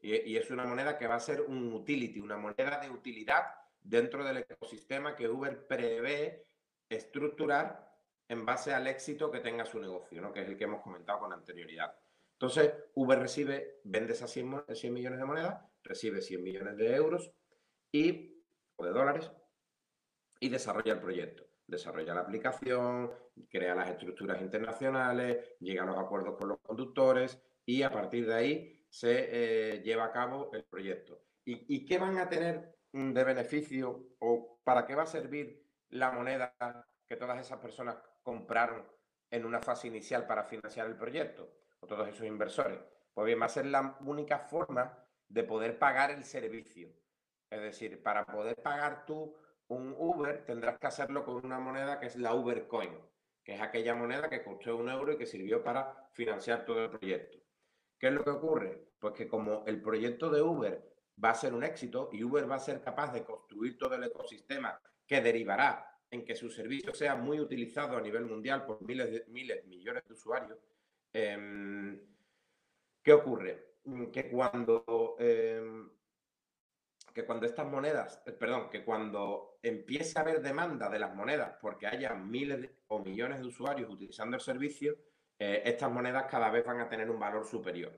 Y, 0.00 0.16
y 0.32 0.36
es 0.38 0.50
una 0.50 0.64
moneda 0.64 0.96
que 0.96 1.06
va 1.06 1.16
a 1.16 1.20
ser 1.20 1.42
un 1.42 1.70
utility, 1.70 2.18
una 2.18 2.38
moneda 2.38 2.80
de 2.80 2.88
utilidad 2.88 3.44
dentro 3.78 4.24
del 4.24 4.38
ecosistema 4.38 5.14
que 5.14 5.28
Uber 5.28 5.66
prevé 5.66 6.46
estructurar 6.88 7.94
en 8.26 8.46
base 8.46 8.72
al 8.72 8.86
éxito 8.86 9.30
que 9.30 9.40
tenga 9.40 9.66
su 9.66 9.78
negocio, 9.78 10.22
¿no? 10.22 10.32
que 10.32 10.40
es 10.40 10.48
el 10.48 10.56
que 10.56 10.64
hemos 10.64 10.80
comentado 10.80 11.18
con 11.20 11.32
anterioridad. 11.32 11.94
Entonces, 12.32 12.72
Uber 12.94 13.18
recibe, 13.18 13.80
vende 13.84 14.14
esas 14.14 14.30
100, 14.30 14.64
100 14.72 14.94
millones 14.94 15.18
de 15.18 15.24
monedas, 15.26 15.62
recibe 15.82 16.22
100 16.22 16.42
millones 16.42 16.76
de 16.78 16.94
euros 16.94 17.30
y, 17.92 18.42
o 18.76 18.84
de 18.86 18.92
dólares 18.92 19.30
y 20.40 20.48
desarrolla 20.48 20.92
el 20.92 21.00
proyecto. 21.00 21.44
Desarrolla 21.66 22.14
la 22.14 22.20
aplicación, 22.22 23.12
crea 23.50 23.74
las 23.74 23.90
estructuras 23.90 24.40
internacionales, 24.40 25.56
llega 25.60 25.82
a 25.82 25.86
los 25.86 25.98
acuerdos 25.98 26.36
con 26.36 26.48
los 26.48 26.58
conductores 26.60 27.40
y 27.66 27.82
a 27.82 27.90
partir 27.90 28.26
de 28.26 28.34
ahí 28.34 28.86
se 28.88 29.28
eh, 29.30 29.82
lleva 29.82 30.06
a 30.06 30.12
cabo 30.12 30.50
el 30.52 30.64
proyecto. 30.64 31.20
¿Y, 31.44 31.76
¿Y 31.76 31.84
qué 31.84 31.98
van 31.98 32.18
a 32.18 32.28
tener 32.28 32.78
de 32.92 33.24
beneficio 33.24 34.14
o 34.18 34.60
para 34.64 34.86
qué 34.86 34.94
va 34.94 35.02
a 35.02 35.06
servir 35.06 35.62
la 35.90 36.10
moneda 36.10 36.54
que 37.06 37.16
todas 37.16 37.38
esas 37.38 37.58
personas 37.58 37.96
compraron 38.22 38.86
en 39.30 39.44
una 39.44 39.60
fase 39.60 39.88
inicial 39.88 40.26
para 40.26 40.44
financiar 40.44 40.86
el 40.86 40.96
proyecto, 40.96 41.50
o 41.80 41.86
todos 41.86 42.08
esos 42.08 42.26
inversores. 42.26 42.80
Pues 43.12 43.26
bien, 43.26 43.40
va 43.40 43.46
a 43.46 43.50
ser 43.50 43.66
la 43.66 43.96
única 44.00 44.38
forma 44.38 45.04
de 45.28 45.44
poder 45.44 45.78
pagar 45.78 46.10
el 46.10 46.24
servicio. 46.24 46.88
Es 47.50 47.60
decir, 47.60 48.02
para 48.02 48.24
poder 48.24 48.56
pagar 48.56 49.04
tú 49.06 49.34
un 49.68 49.94
Uber, 49.96 50.44
tendrás 50.44 50.78
que 50.78 50.86
hacerlo 50.86 51.24
con 51.24 51.44
una 51.44 51.58
moneda 51.58 52.00
que 52.00 52.06
es 52.06 52.16
la 52.16 52.34
Uber 52.34 52.66
Coin, 52.66 52.98
que 53.44 53.54
es 53.54 53.60
aquella 53.60 53.94
moneda 53.94 54.28
que 54.28 54.42
costó 54.42 54.76
un 54.76 54.88
euro 54.88 55.12
y 55.12 55.18
que 55.18 55.26
sirvió 55.26 55.62
para 55.62 56.08
financiar 56.12 56.64
todo 56.64 56.84
el 56.84 56.90
proyecto. 56.90 57.38
¿Qué 57.98 58.08
es 58.08 58.12
lo 58.12 58.24
que 58.24 58.30
ocurre? 58.30 58.88
Pues 58.98 59.14
que 59.14 59.28
como 59.28 59.64
el 59.66 59.80
proyecto 59.82 60.30
de 60.30 60.42
Uber 60.42 60.88
va 61.22 61.30
a 61.30 61.34
ser 61.34 61.54
un 61.54 61.64
éxito 61.64 62.10
y 62.12 62.22
Uber 62.22 62.50
va 62.50 62.56
a 62.56 62.60
ser 62.60 62.80
capaz 62.80 63.12
de 63.12 63.24
construir 63.24 63.76
todo 63.76 63.94
el 63.94 64.04
ecosistema 64.04 64.80
que 65.06 65.20
derivará 65.20 65.98
en 66.10 66.24
que 66.24 66.34
su 66.34 66.50
servicio 66.50 66.94
sea 66.94 67.16
muy 67.16 67.40
utilizado 67.40 67.96
a 67.96 68.00
nivel 68.00 68.24
mundial 68.24 68.64
por 68.64 68.82
miles, 68.82 69.10
de, 69.10 69.24
miles, 69.28 69.64
millones 69.66 70.04
de 70.06 70.14
usuarios, 70.14 70.58
em, 71.12 72.00
¿qué 73.02 73.12
ocurre? 73.12 73.74
Que 74.12 74.30
cuando, 74.30 75.16
em, 75.18 75.90
que 77.14 77.24
cuando 77.24 77.46
estas 77.46 77.66
monedas, 77.66 78.22
eh, 78.26 78.32
perdón, 78.32 78.70
que 78.70 78.84
cuando 78.84 79.58
empiece 79.62 80.18
a 80.18 80.22
haber 80.22 80.40
demanda 80.40 80.88
de 80.88 80.98
las 80.98 81.14
monedas 81.14 81.56
porque 81.60 81.86
haya 81.86 82.14
miles 82.14 82.70
o 82.88 83.00
millones 83.00 83.40
de 83.40 83.46
usuarios 83.46 83.90
utilizando 83.90 84.36
el 84.36 84.42
servicio, 84.42 84.96
eh, 85.38 85.62
estas 85.64 85.90
monedas 85.90 86.26
cada 86.30 86.50
vez 86.50 86.64
van 86.64 86.80
a 86.80 86.88
tener 86.88 87.10
un 87.10 87.18
valor 87.18 87.46
superior. 87.46 87.92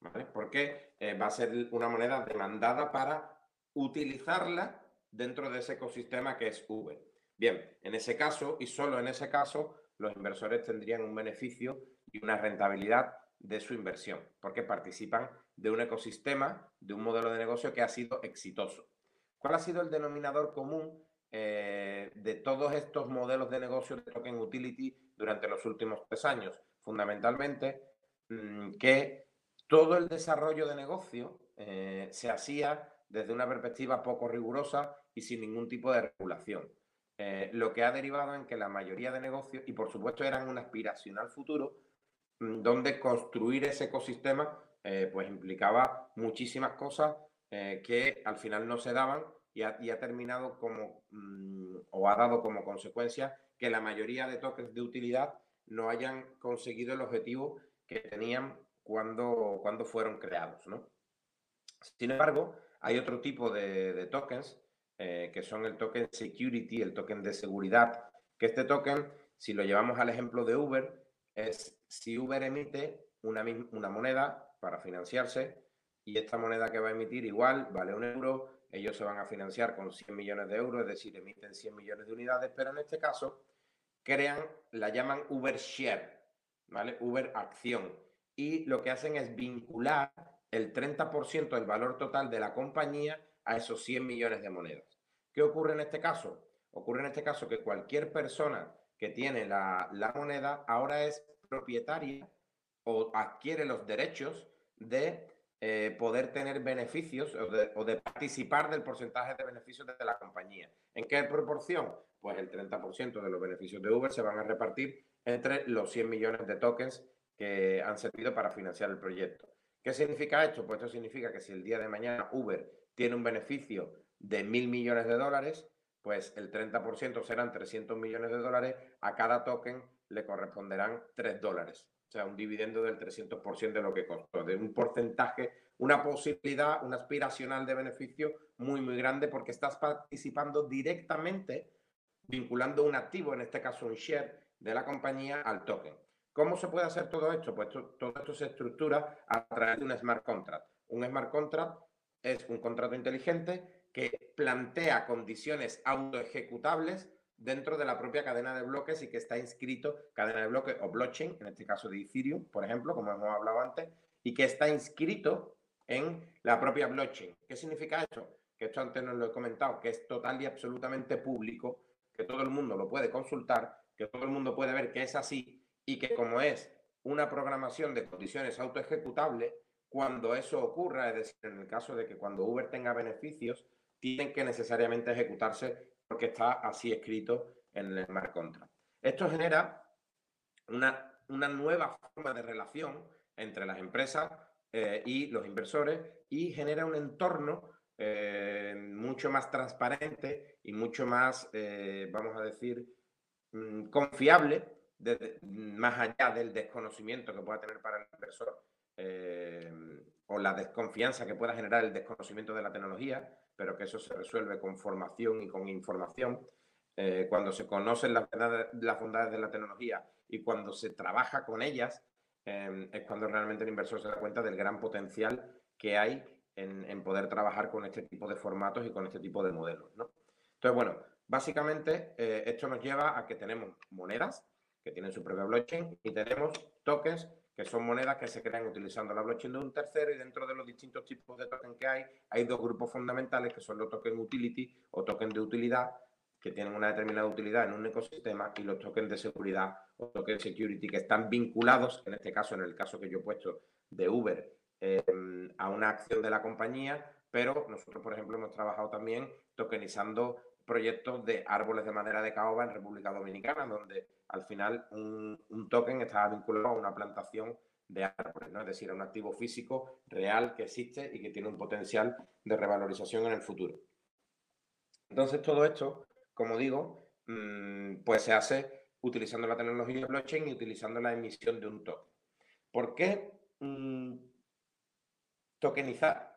¿vale? 0.00 0.26
Porque 0.26 0.94
eh, 0.98 1.14
va 1.14 1.26
a 1.26 1.30
ser 1.30 1.68
una 1.70 1.88
moneda 1.88 2.24
demandada 2.24 2.90
para 2.90 3.38
utilizarla 3.74 4.80
dentro 5.10 5.50
de 5.50 5.60
ese 5.60 5.74
ecosistema 5.74 6.36
que 6.36 6.48
es 6.48 6.64
Uber. 6.68 6.98
Bien, 7.36 7.78
en 7.82 7.94
ese 7.94 8.16
caso 8.16 8.56
y 8.60 8.66
solo 8.66 8.98
en 8.98 9.08
ese 9.08 9.28
caso, 9.28 9.76
los 9.98 10.14
inversores 10.16 10.64
tendrían 10.64 11.02
un 11.02 11.14
beneficio 11.14 11.78
y 12.10 12.22
una 12.22 12.36
rentabilidad 12.36 13.16
de 13.38 13.60
su 13.60 13.74
inversión, 13.74 14.20
porque 14.40 14.62
participan 14.62 15.30
de 15.56 15.70
un 15.70 15.80
ecosistema, 15.80 16.70
de 16.80 16.94
un 16.94 17.02
modelo 17.02 17.30
de 17.30 17.38
negocio 17.38 17.72
que 17.72 17.82
ha 17.82 17.88
sido 17.88 18.22
exitoso. 18.22 18.88
¿Cuál 19.38 19.54
ha 19.54 19.58
sido 19.58 19.82
el 19.82 19.90
denominador 19.90 20.52
común 20.52 21.04
eh, 21.30 22.12
de 22.14 22.34
todos 22.36 22.72
estos 22.72 23.08
modelos 23.08 23.50
de 23.50 23.60
negocio 23.60 23.96
de 23.96 24.02
token 24.02 24.38
utility 24.38 24.96
durante 25.16 25.48
los 25.48 25.64
últimos 25.64 26.00
tres 26.08 26.24
años? 26.24 26.60
Fundamentalmente, 26.80 27.82
mm, 28.28 28.72
que 28.72 29.26
todo 29.66 29.96
el 29.96 30.08
desarrollo 30.08 30.66
de 30.66 30.76
negocio 30.76 31.40
eh, 31.56 32.08
se 32.12 32.30
hacía 32.30 32.88
desde 33.08 33.32
una 33.32 33.48
perspectiva 33.48 34.02
poco 34.02 34.28
rigurosa 34.28 34.96
y 35.14 35.22
sin 35.22 35.40
ningún 35.40 35.68
tipo 35.68 35.92
de 35.92 36.02
regulación. 36.02 36.68
Eh, 37.18 37.50
lo 37.52 37.72
que 37.72 37.84
ha 37.84 37.92
derivado 37.92 38.34
en 38.34 38.46
que 38.46 38.56
la 38.56 38.68
mayoría 38.68 39.12
de 39.12 39.20
negocios, 39.20 39.62
y 39.66 39.72
por 39.72 39.90
supuesto 39.90 40.24
eran 40.24 40.48
una 40.48 40.62
aspiración 40.62 41.18
al 41.18 41.30
futuro, 41.30 41.76
mm, 42.40 42.62
donde 42.62 42.98
construir 42.98 43.64
ese 43.64 43.84
ecosistema 43.84 44.58
eh, 44.84 45.08
pues 45.12 45.28
implicaba 45.28 46.10
muchísimas 46.16 46.72
cosas 46.74 47.16
eh, 47.50 47.82
que 47.84 48.22
al 48.24 48.38
final 48.38 48.66
no 48.66 48.78
se 48.78 48.92
daban 48.92 49.22
y 49.54 49.62
ha, 49.62 49.98
terminado 49.98 50.58
como, 50.58 51.04
mm, 51.10 51.76
o 51.90 52.08
ha 52.08 52.16
dado 52.16 52.40
como 52.40 52.64
consecuencia 52.64 53.38
que 53.58 53.68
la 53.68 53.80
mayoría 53.80 54.26
de 54.26 54.38
tokens 54.38 54.72
de 54.72 54.80
utilidad 54.80 55.34
no 55.66 55.90
hayan 55.90 56.24
conseguido 56.38 56.94
el 56.94 57.02
objetivo 57.02 57.60
que 57.86 58.00
tenían 58.00 58.58
cuando, 58.82 59.60
cuando 59.62 59.84
fueron 59.84 60.18
creados. 60.18 60.66
¿no? 60.66 60.88
Sin 61.98 62.10
embargo, 62.10 62.56
hay 62.80 62.98
otro 62.98 63.20
tipo 63.20 63.50
de, 63.50 64.06
tokens 64.06 64.58
eh, 64.98 65.30
que 65.32 65.42
son 65.42 65.66
el 65.66 65.76
token 65.76 66.08
security, 66.10 66.80
el 66.80 66.94
token 66.94 67.22
de 67.22 67.34
seguridad, 67.34 68.08
que 68.38 68.46
este 68.46 68.64
token, 68.64 69.12
si 69.36 69.52
lo 69.52 69.62
llevamos 69.62 69.98
al 69.98 70.08
ejemplo 70.08 70.44
de 70.44 70.56
Uber, 70.56 71.04
es 71.34 71.78
si 71.86 72.18
Uber 72.18 72.42
emite 72.42 73.06
una, 73.22 73.44
una 73.72 73.88
moneda 73.88 74.51
para 74.62 74.78
financiarse 74.78 75.60
y 76.04 76.16
esta 76.16 76.38
moneda 76.38 76.70
que 76.70 76.78
va 76.78 76.90
a 76.90 76.92
emitir 76.92 77.24
igual 77.24 77.68
vale 77.72 77.92
un 77.92 78.04
euro, 78.04 78.68
ellos 78.70 78.96
se 78.96 79.02
van 79.02 79.18
a 79.18 79.26
financiar 79.26 79.74
con 79.74 79.92
100 79.92 80.14
millones 80.14 80.48
de 80.48 80.56
euros, 80.56 80.82
es 80.82 80.86
decir, 80.86 81.16
emiten 81.16 81.52
100 81.52 81.74
millones 81.74 82.06
de 82.06 82.12
unidades, 82.12 82.52
pero 82.54 82.70
en 82.70 82.78
este 82.78 82.98
caso 82.98 83.42
crean, 84.04 84.38
la 84.70 84.90
llaman 84.90 85.22
Uber 85.30 85.56
Share, 85.56 86.20
¿vale? 86.68 86.96
Uber 87.00 87.32
Acción. 87.34 87.92
Y 88.36 88.64
lo 88.66 88.82
que 88.82 88.92
hacen 88.92 89.16
es 89.16 89.34
vincular 89.34 90.12
el 90.52 90.72
30% 90.72 91.48
del 91.48 91.64
valor 91.64 91.98
total 91.98 92.30
de 92.30 92.38
la 92.38 92.54
compañía 92.54 93.20
a 93.44 93.56
esos 93.56 93.82
100 93.82 94.06
millones 94.06 94.42
de 94.42 94.50
monedas. 94.50 95.00
¿Qué 95.32 95.42
ocurre 95.42 95.72
en 95.72 95.80
este 95.80 95.98
caso? 95.98 96.46
Ocurre 96.70 97.00
en 97.00 97.06
este 97.06 97.24
caso 97.24 97.48
que 97.48 97.62
cualquier 97.62 98.12
persona 98.12 98.72
que 98.96 99.08
tiene 99.08 99.44
la, 99.44 100.12
moneda 100.14 100.64
ahora 100.68 101.04
es 101.04 101.24
propietaria 101.48 102.30
o 102.84 103.10
adquiere 103.12 103.64
los 103.64 103.84
derechos 103.86 104.48
de 104.88 105.28
eh, 105.60 105.94
poder 105.98 106.32
tener 106.32 106.60
beneficios 106.60 107.36
o 107.36 107.84
de, 107.84 107.96
participar 107.96 108.68
del 108.68 108.82
porcentaje 108.82 109.36
de 109.36 109.44
beneficios 109.44 109.86
de 109.86 110.04
la 110.04 110.18
compañía. 110.18 110.68
¿En 110.94 111.06
qué 111.06 111.22
proporción? 111.24 111.94
Pues 112.20 112.36
el 112.38 112.50
30% 112.50 113.22
de 113.22 113.30
los 113.30 113.40
beneficios 113.40 113.80
de 113.80 113.90
Uber 113.90 114.12
se 114.12 114.22
van 114.22 114.38
a 114.38 114.42
repartir 114.42 115.06
entre 115.24 115.66
los 115.68 115.92
100 115.92 116.08
millones 116.08 116.46
de 116.46 116.56
tokens 116.56 117.04
que 117.36 117.82
han 117.82 117.96
servido 117.96 118.34
para 118.34 118.50
financiar 118.50 118.90
el 118.90 118.98
proyecto. 118.98 119.48
¿Qué 119.82 119.92
significa 119.92 120.44
esto? 120.44 120.66
Pues 120.66 120.80
esto 120.80 120.92
significa 120.92 121.32
que 121.32 121.40
si 121.40 121.52
el 121.52 121.62
día 121.62 121.78
de 121.78 121.88
mañana 121.88 122.28
Uber 122.32 122.68
tiene 122.94 123.14
un 123.14 123.22
beneficio 123.22 123.92
de 124.18 124.44
mil 124.44 124.68
millones 124.68 125.06
de 125.06 125.16
dólares, 125.16 125.68
pues 126.02 126.32
el 126.36 126.50
30% 126.50 127.22
serán 127.22 127.52
300 127.52 127.96
millones 127.96 128.30
de 128.30 128.38
dólares, 128.38 128.76
a 129.00 129.14
cada 129.14 129.44
token 129.44 129.82
le 130.08 130.26
corresponderán 130.26 131.02
3 131.14 131.40
dólares. 131.40 131.88
Sea, 132.12 132.26
un 132.26 132.36
dividendo 132.36 132.82
del 132.82 132.98
300% 132.98 133.72
de 133.72 133.82
lo 133.82 133.94
que 133.94 134.06
costó, 134.06 134.44
de 134.44 134.54
un 134.54 134.74
porcentaje, 134.74 135.52
una 135.78 136.02
posibilidad, 136.02 136.84
una 136.84 136.96
aspiracional 136.96 137.64
de 137.64 137.74
beneficio 137.74 138.34
muy, 138.58 138.80
muy 138.82 138.96
grande 138.96 139.28
porque 139.28 139.50
estás 139.50 139.76
participando 139.76 140.64
directamente 140.64 141.72
vinculando 142.24 142.84
un 142.84 142.94
activo, 142.94 143.32
en 143.32 143.40
este 143.40 143.60
caso 143.60 143.86
un 143.86 143.94
share 143.94 144.40
de 144.60 144.74
la 144.74 144.84
compañía, 144.84 145.40
al 145.40 145.64
token. 145.64 145.94
¿Cómo 146.32 146.56
se 146.56 146.68
puede 146.68 146.86
hacer 146.86 147.08
todo 147.08 147.32
esto? 147.32 147.54
Pues 147.54 147.68
todo 147.70 148.12
esto 148.14 148.34
se 148.34 148.46
estructura 148.46 149.24
a 149.26 149.46
través 149.48 149.78
de 149.78 149.84
un 149.86 149.98
smart 149.98 150.22
contract. 150.22 150.66
Un 150.88 151.04
smart 151.06 151.30
contract 151.30 151.80
es 152.22 152.46
un 152.48 152.58
contrato 152.58 152.94
inteligente 152.94 153.86
que 153.90 154.32
plantea 154.36 155.06
condiciones 155.06 155.82
autoejecutables 155.84 157.10
dentro 157.42 157.76
de 157.76 157.84
la 157.84 157.98
propia 157.98 158.24
cadena 158.24 158.54
de 158.54 158.62
bloques 158.62 159.02
y 159.02 159.08
que 159.08 159.16
está 159.16 159.36
inscrito, 159.36 159.96
cadena 160.14 160.42
de 160.42 160.48
bloques 160.48 160.76
o 160.80 160.88
blockchain, 160.88 161.36
en 161.40 161.46
este 161.48 161.66
caso 161.66 161.88
de 161.88 162.00
Ethereum, 162.00 162.44
por 162.44 162.64
ejemplo, 162.64 162.94
como 162.94 163.10
hemos 163.10 163.28
hablado 163.28 163.60
antes, 163.60 163.88
y 164.22 164.32
que 164.32 164.44
está 164.44 164.68
inscrito 164.68 165.56
en 165.86 166.24
la 166.42 166.60
propia 166.60 166.86
blockchain. 166.86 167.36
¿Qué 167.46 167.56
significa 167.56 168.02
esto? 168.02 168.38
Que 168.56 168.66
esto 168.66 168.80
antes 168.80 169.02
nos 169.02 169.16
lo 169.16 169.26
he 169.26 169.32
comentado, 169.32 169.80
que 169.80 169.88
es 169.88 170.06
total 170.06 170.40
y 170.40 170.46
absolutamente 170.46 171.16
público, 171.16 171.82
que 172.14 172.24
todo 172.24 172.42
el 172.42 172.50
mundo 172.50 172.76
lo 172.76 172.88
puede 172.88 173.10
consultar, 173.10 173.76
que 173.96 174.06
todo 174.06 174.22
el 174.22 174.30
mundo 174.30 174.54
puede 174.54 174.72
ver 174.72 174.92
que 174.92 175.02
es 175.02 175.16
así 175.16 175.60
y 175.84 175.98
que 175.98 176.14
como 176.14 176.40
es 176.40 176.72
una 177.02 177.28
programación 177.28 177.94
de 177.94 178.06
condiciones 178.06 178.60
autoejecutables, 178.60 179.52
cuando 179.88 180.34
eso 180.34 180.62
ocurra, 180.62 181.10
es 181.10 181.16
decir, 181.16 181.36
en 181.42 181.60
el 181.60 181.66
caso 181.66 181.94
de 181.96 182.06
que 182.06 182.16
cuando 182.16 182.44
Uber 182.44 182.70
tenga 182.70 182.94
beneficios, 182.94 183.66
tienen 183.98 184.32
que 184.32 184.44
necesariamente 184.44 185.10
ejecutarse 185.12 185.91
porque 186.12 186.26
está 186.26 186.52
así 186.52 186.92
escrito 186.92 187.54
en 187.72 187.96
el 187.96 188.04
smart 188.04 188.34
contract. 188.34 188.70
Esto 189.00 189.30
genera 189.30 189.82
una, 190.68 191.10
una 191.28 191.48
nueva 191.48 191.96
forma 192.12 192.34
de 192.34 192.42
relación 192.42 193.02
entre 193.34 193.64
las 193.64 193.78
empresas 193.78 194.30
eh, 194.70 195.02
y 195.06 195.28
los 195.28 195.46
inversores 195.46 196.02
y 196.28 196.52
genera 196.52 196.84
un 196.84 196.96
entorno 196.96 197.70
eh, 197.96 198.74
mucho 198.78 199.30
más 199.30 199.50
transparente 199.50 200.58
y 200.64 200.74
mucho 200.74 201.06
más, 201.06 201.48
eh, 201.54 202.10
vamos 202.12 202.36
a 202.36 202.42
decir, 202.42 202.86
mm, 203.52 203.84
confiable, 203.84 204.68
más 205.40 205.98
allá 205.98 206.30
del 206.34 206.52
desconocimiento 206.52 207.34
que 207.34 207.40
pueda 207.40 207.58
tener 207.58 207.80
para 207.80 207.96
el 208.02 208.06
inversor 208.12 208.62
o 210.26 210.38
la 210.38 210.52
desconfianza 210.52 211.26
que 211.26 211.34
pueda 211.34 211.54
generar 211.54 211.84
el 211.84 211.92
desconocimiento 211.94 212.54
de 212.54 212.62
la 212.62 212.70
tecnología, 212.70 213.41
pero 213.62 213.76
que 213.76 213.84
eso 213.84 214.00
se 214.00 214.12
resuelve 214.12 214.58
con 214.58 214.76
formación 214.76 215.40
y 215.40 215.46
con 215.46 215.68
información. 215.68 216.44
Eh, 216.96 217.28
cuando 217.30 217.52
se 217.52 217.64
conocen 217.64 218.12
las, 218.12 218.28
las, 218.32 219.00
bondades 219.00 219.30
de 219.30 219.38
la 219.38 219.52
tecnología 219.52 220.04
y 220.26 220.42
cuando 220.42 220.72
se 220.72 220.90
trabaja 220.90 221.44
con 221.44 221.62
ellas, 221.62 222.02
em, 222.44 222.88
es 222.92 223.04
cuando 223.06 223.28
realmente 223.28 223.62
el 223.62 223.70
inversor 223.70 224.02
se 224.02 224.08
da 224.08 224.16
cuenta 224.16 224.42
del 224.42 224.56
gran 224.56 224.80
potencial 224.80 225.60
que 225.78 225.96
hay 225.96 226.24
en, 226.56 227.04
poder 227.04 227.28
trabajar 227.28 227.70
con 227.70 227.84
este 227.84 228.02
tipo 228.02 228.26
de 228.26 228.34
formatos 228.34 228.84
y 228.84 228.90
con 228.90 229.06
este 229.06 229.20
tipo 229.20 229.44
de 229.44 229.52
modelos. 229.52 229.92
Entonces, 229.92 230.74
bueno, 230.74 230.96
básicamente 231.28 232.14
eh, 232.18 232.42
esto 232.44 232.66
nos 232.66 232.82
lleva 232.82 233.16
a 233.16 233.26
que 233.26 233.36
tenemos 233.36 233.76
monedas 233.92 234.44
que 234.82 234.90
tienen 234.90 235.12
su 235.12 235.22
propia 235.22 235.44
blockchain 235.44 236.00
y 236.02 236.12
tenemos 236.12 236.50
tokens 236.82 237.28
son 237.64 237.84
monedas 237.84 238.16
que 238.16 238.26
se 238.26 238.42
crean 238.42 238.66
utilizando 238.66 239.14
la 239.14 239.22
blockchain 239.22 239.52
de 239.52 239.58
un 239.58 239.72
tercero 239.72 240.12
y 240.12 240.18
dentro 240.18 240.46
de 240.46 240.54
los 240.54 240.66
distintos 240.66 241.04
tipos 241.04 241.36
de 241.38 241.46
tokens 241.46 241.76
que 241.78 241.86
hay, 241.86 242.04
hay 242.30 242.44
dos 242.44 242.60
grupos 242.60 242.90
fundamentales 242.90 243.52
que 243.52 243.60
son 243.60 243.78
los 243.78 243.90
tokens 243.90 244.18
utility 244.18 244.74
o 244.90 245.04
tokens 245.04 245.34
de 245.34 245.40
utilidad 245.40 245.90
que 246.42 246.50
tienen 246.50 246.74
una 246.74 246.88
determinada 246.88 247.26
utilidad 247.26 247.66
en 247.66 247.74
un 247.74 247.86
ecosistema 247.86 248.52
y 248.56 248.62
los 248.62 248.78
tokens 248.80 249.08
de 249.08 249.16
seguridad 249.16 249.76
o 249.98 250.08
tokens 250.08 250.42
security 250.42 250.88
que 250.88 250.96
están 250.96 251.30
vinculados, 251.30 252.02
en 252.04 252.14
este 252.14 252.32
caso, 252.32 252.56
en 252.56 252.62
el 252.62 252.74
caso 252.74 252.98
que 252.98 253.08
yo 253.08 253.18
he 253.18 253.22
puesto 253.22 253.60
de 253.88 254.08
Uber, 254.08 254.52
em, 254.80 255.48
a 255.58 255.68
una 255.68 255.90
acción 255.90 256.20
de 256.20 256.30
la 256.30 256.42
compañía, 256.42 257.14
pero 257.30 257.66
nosotros, 257.68 258.02
por 258.02 258.12
ejemplo, 258.12 258.36
hemos 258.36 258.52
trabajado 258.52 258.90
también 258.90 259.32
tokenizando 259.54 260.36
proyectos 260.64 261.24
de 261.24 261.44
árboles 261.46 261.84
de 261.84 261.92
madera 261.92 262.22
de 262.22 262.32
caoba 262.32 262.64
en 262.64 262.74
República 262.74 263.12
Dominicana, 263.12 263.66
donde 263.66 264.08
al 264.28 264.44
final 264.46 264.86
un, 264.90 265.68
token 265.68 266.00
está 266.02 266.28
vinculado 266.28 266.68
a 266.68 266.78
una 266.78 266.94
plantación 266.94 267.58
de 267.88 268.04
árboles, 268.04 268.50
¿no? 268.50 268.60
es 268.60 268.66
decir, 268.66 268.90
a 268.90 268.94
un 268.94 269.02
activo 269.02 269.32
físico 269.32 270.00
real 270.06 270.54
que 270.54 270.64
existe 270.64 271.10
y 271.12 271.20
que 271.20 271.30
tiene 271.30 271.48
un 271.48 271.58
potencial 271.58 272.16
de 272.44 272.56
revalorización 272.56 273.26
en 273.26 273.32
el 273.32 273.42
futuro. 273.42 273.78
Entonces, 275.10 275.42
todo 275.42 275.64
esto, 275.64 276.06
como 276.32 276.56
digo, 276.56 277.10
mm, 277.26 277.96
pues 278.04 278.22
se 278.22 278.32
hace 278.32 278.86
utilizando 279.02 279.46
la 279.46 279.56
tecnología 279.56 280.06
blockchain 280.06 280.48
y 280.48 280.52
utilizando 280.52 281.00
la 281.00 281.12
emisión 281.12 281.60
de 281.60 281.66
un 281.66 281.84
token. 281.84 282.10
¿Por 282.70 282.94
qué 282.94 283.30
mm, 283.60 284.16
tokenizar? 285.58 286.32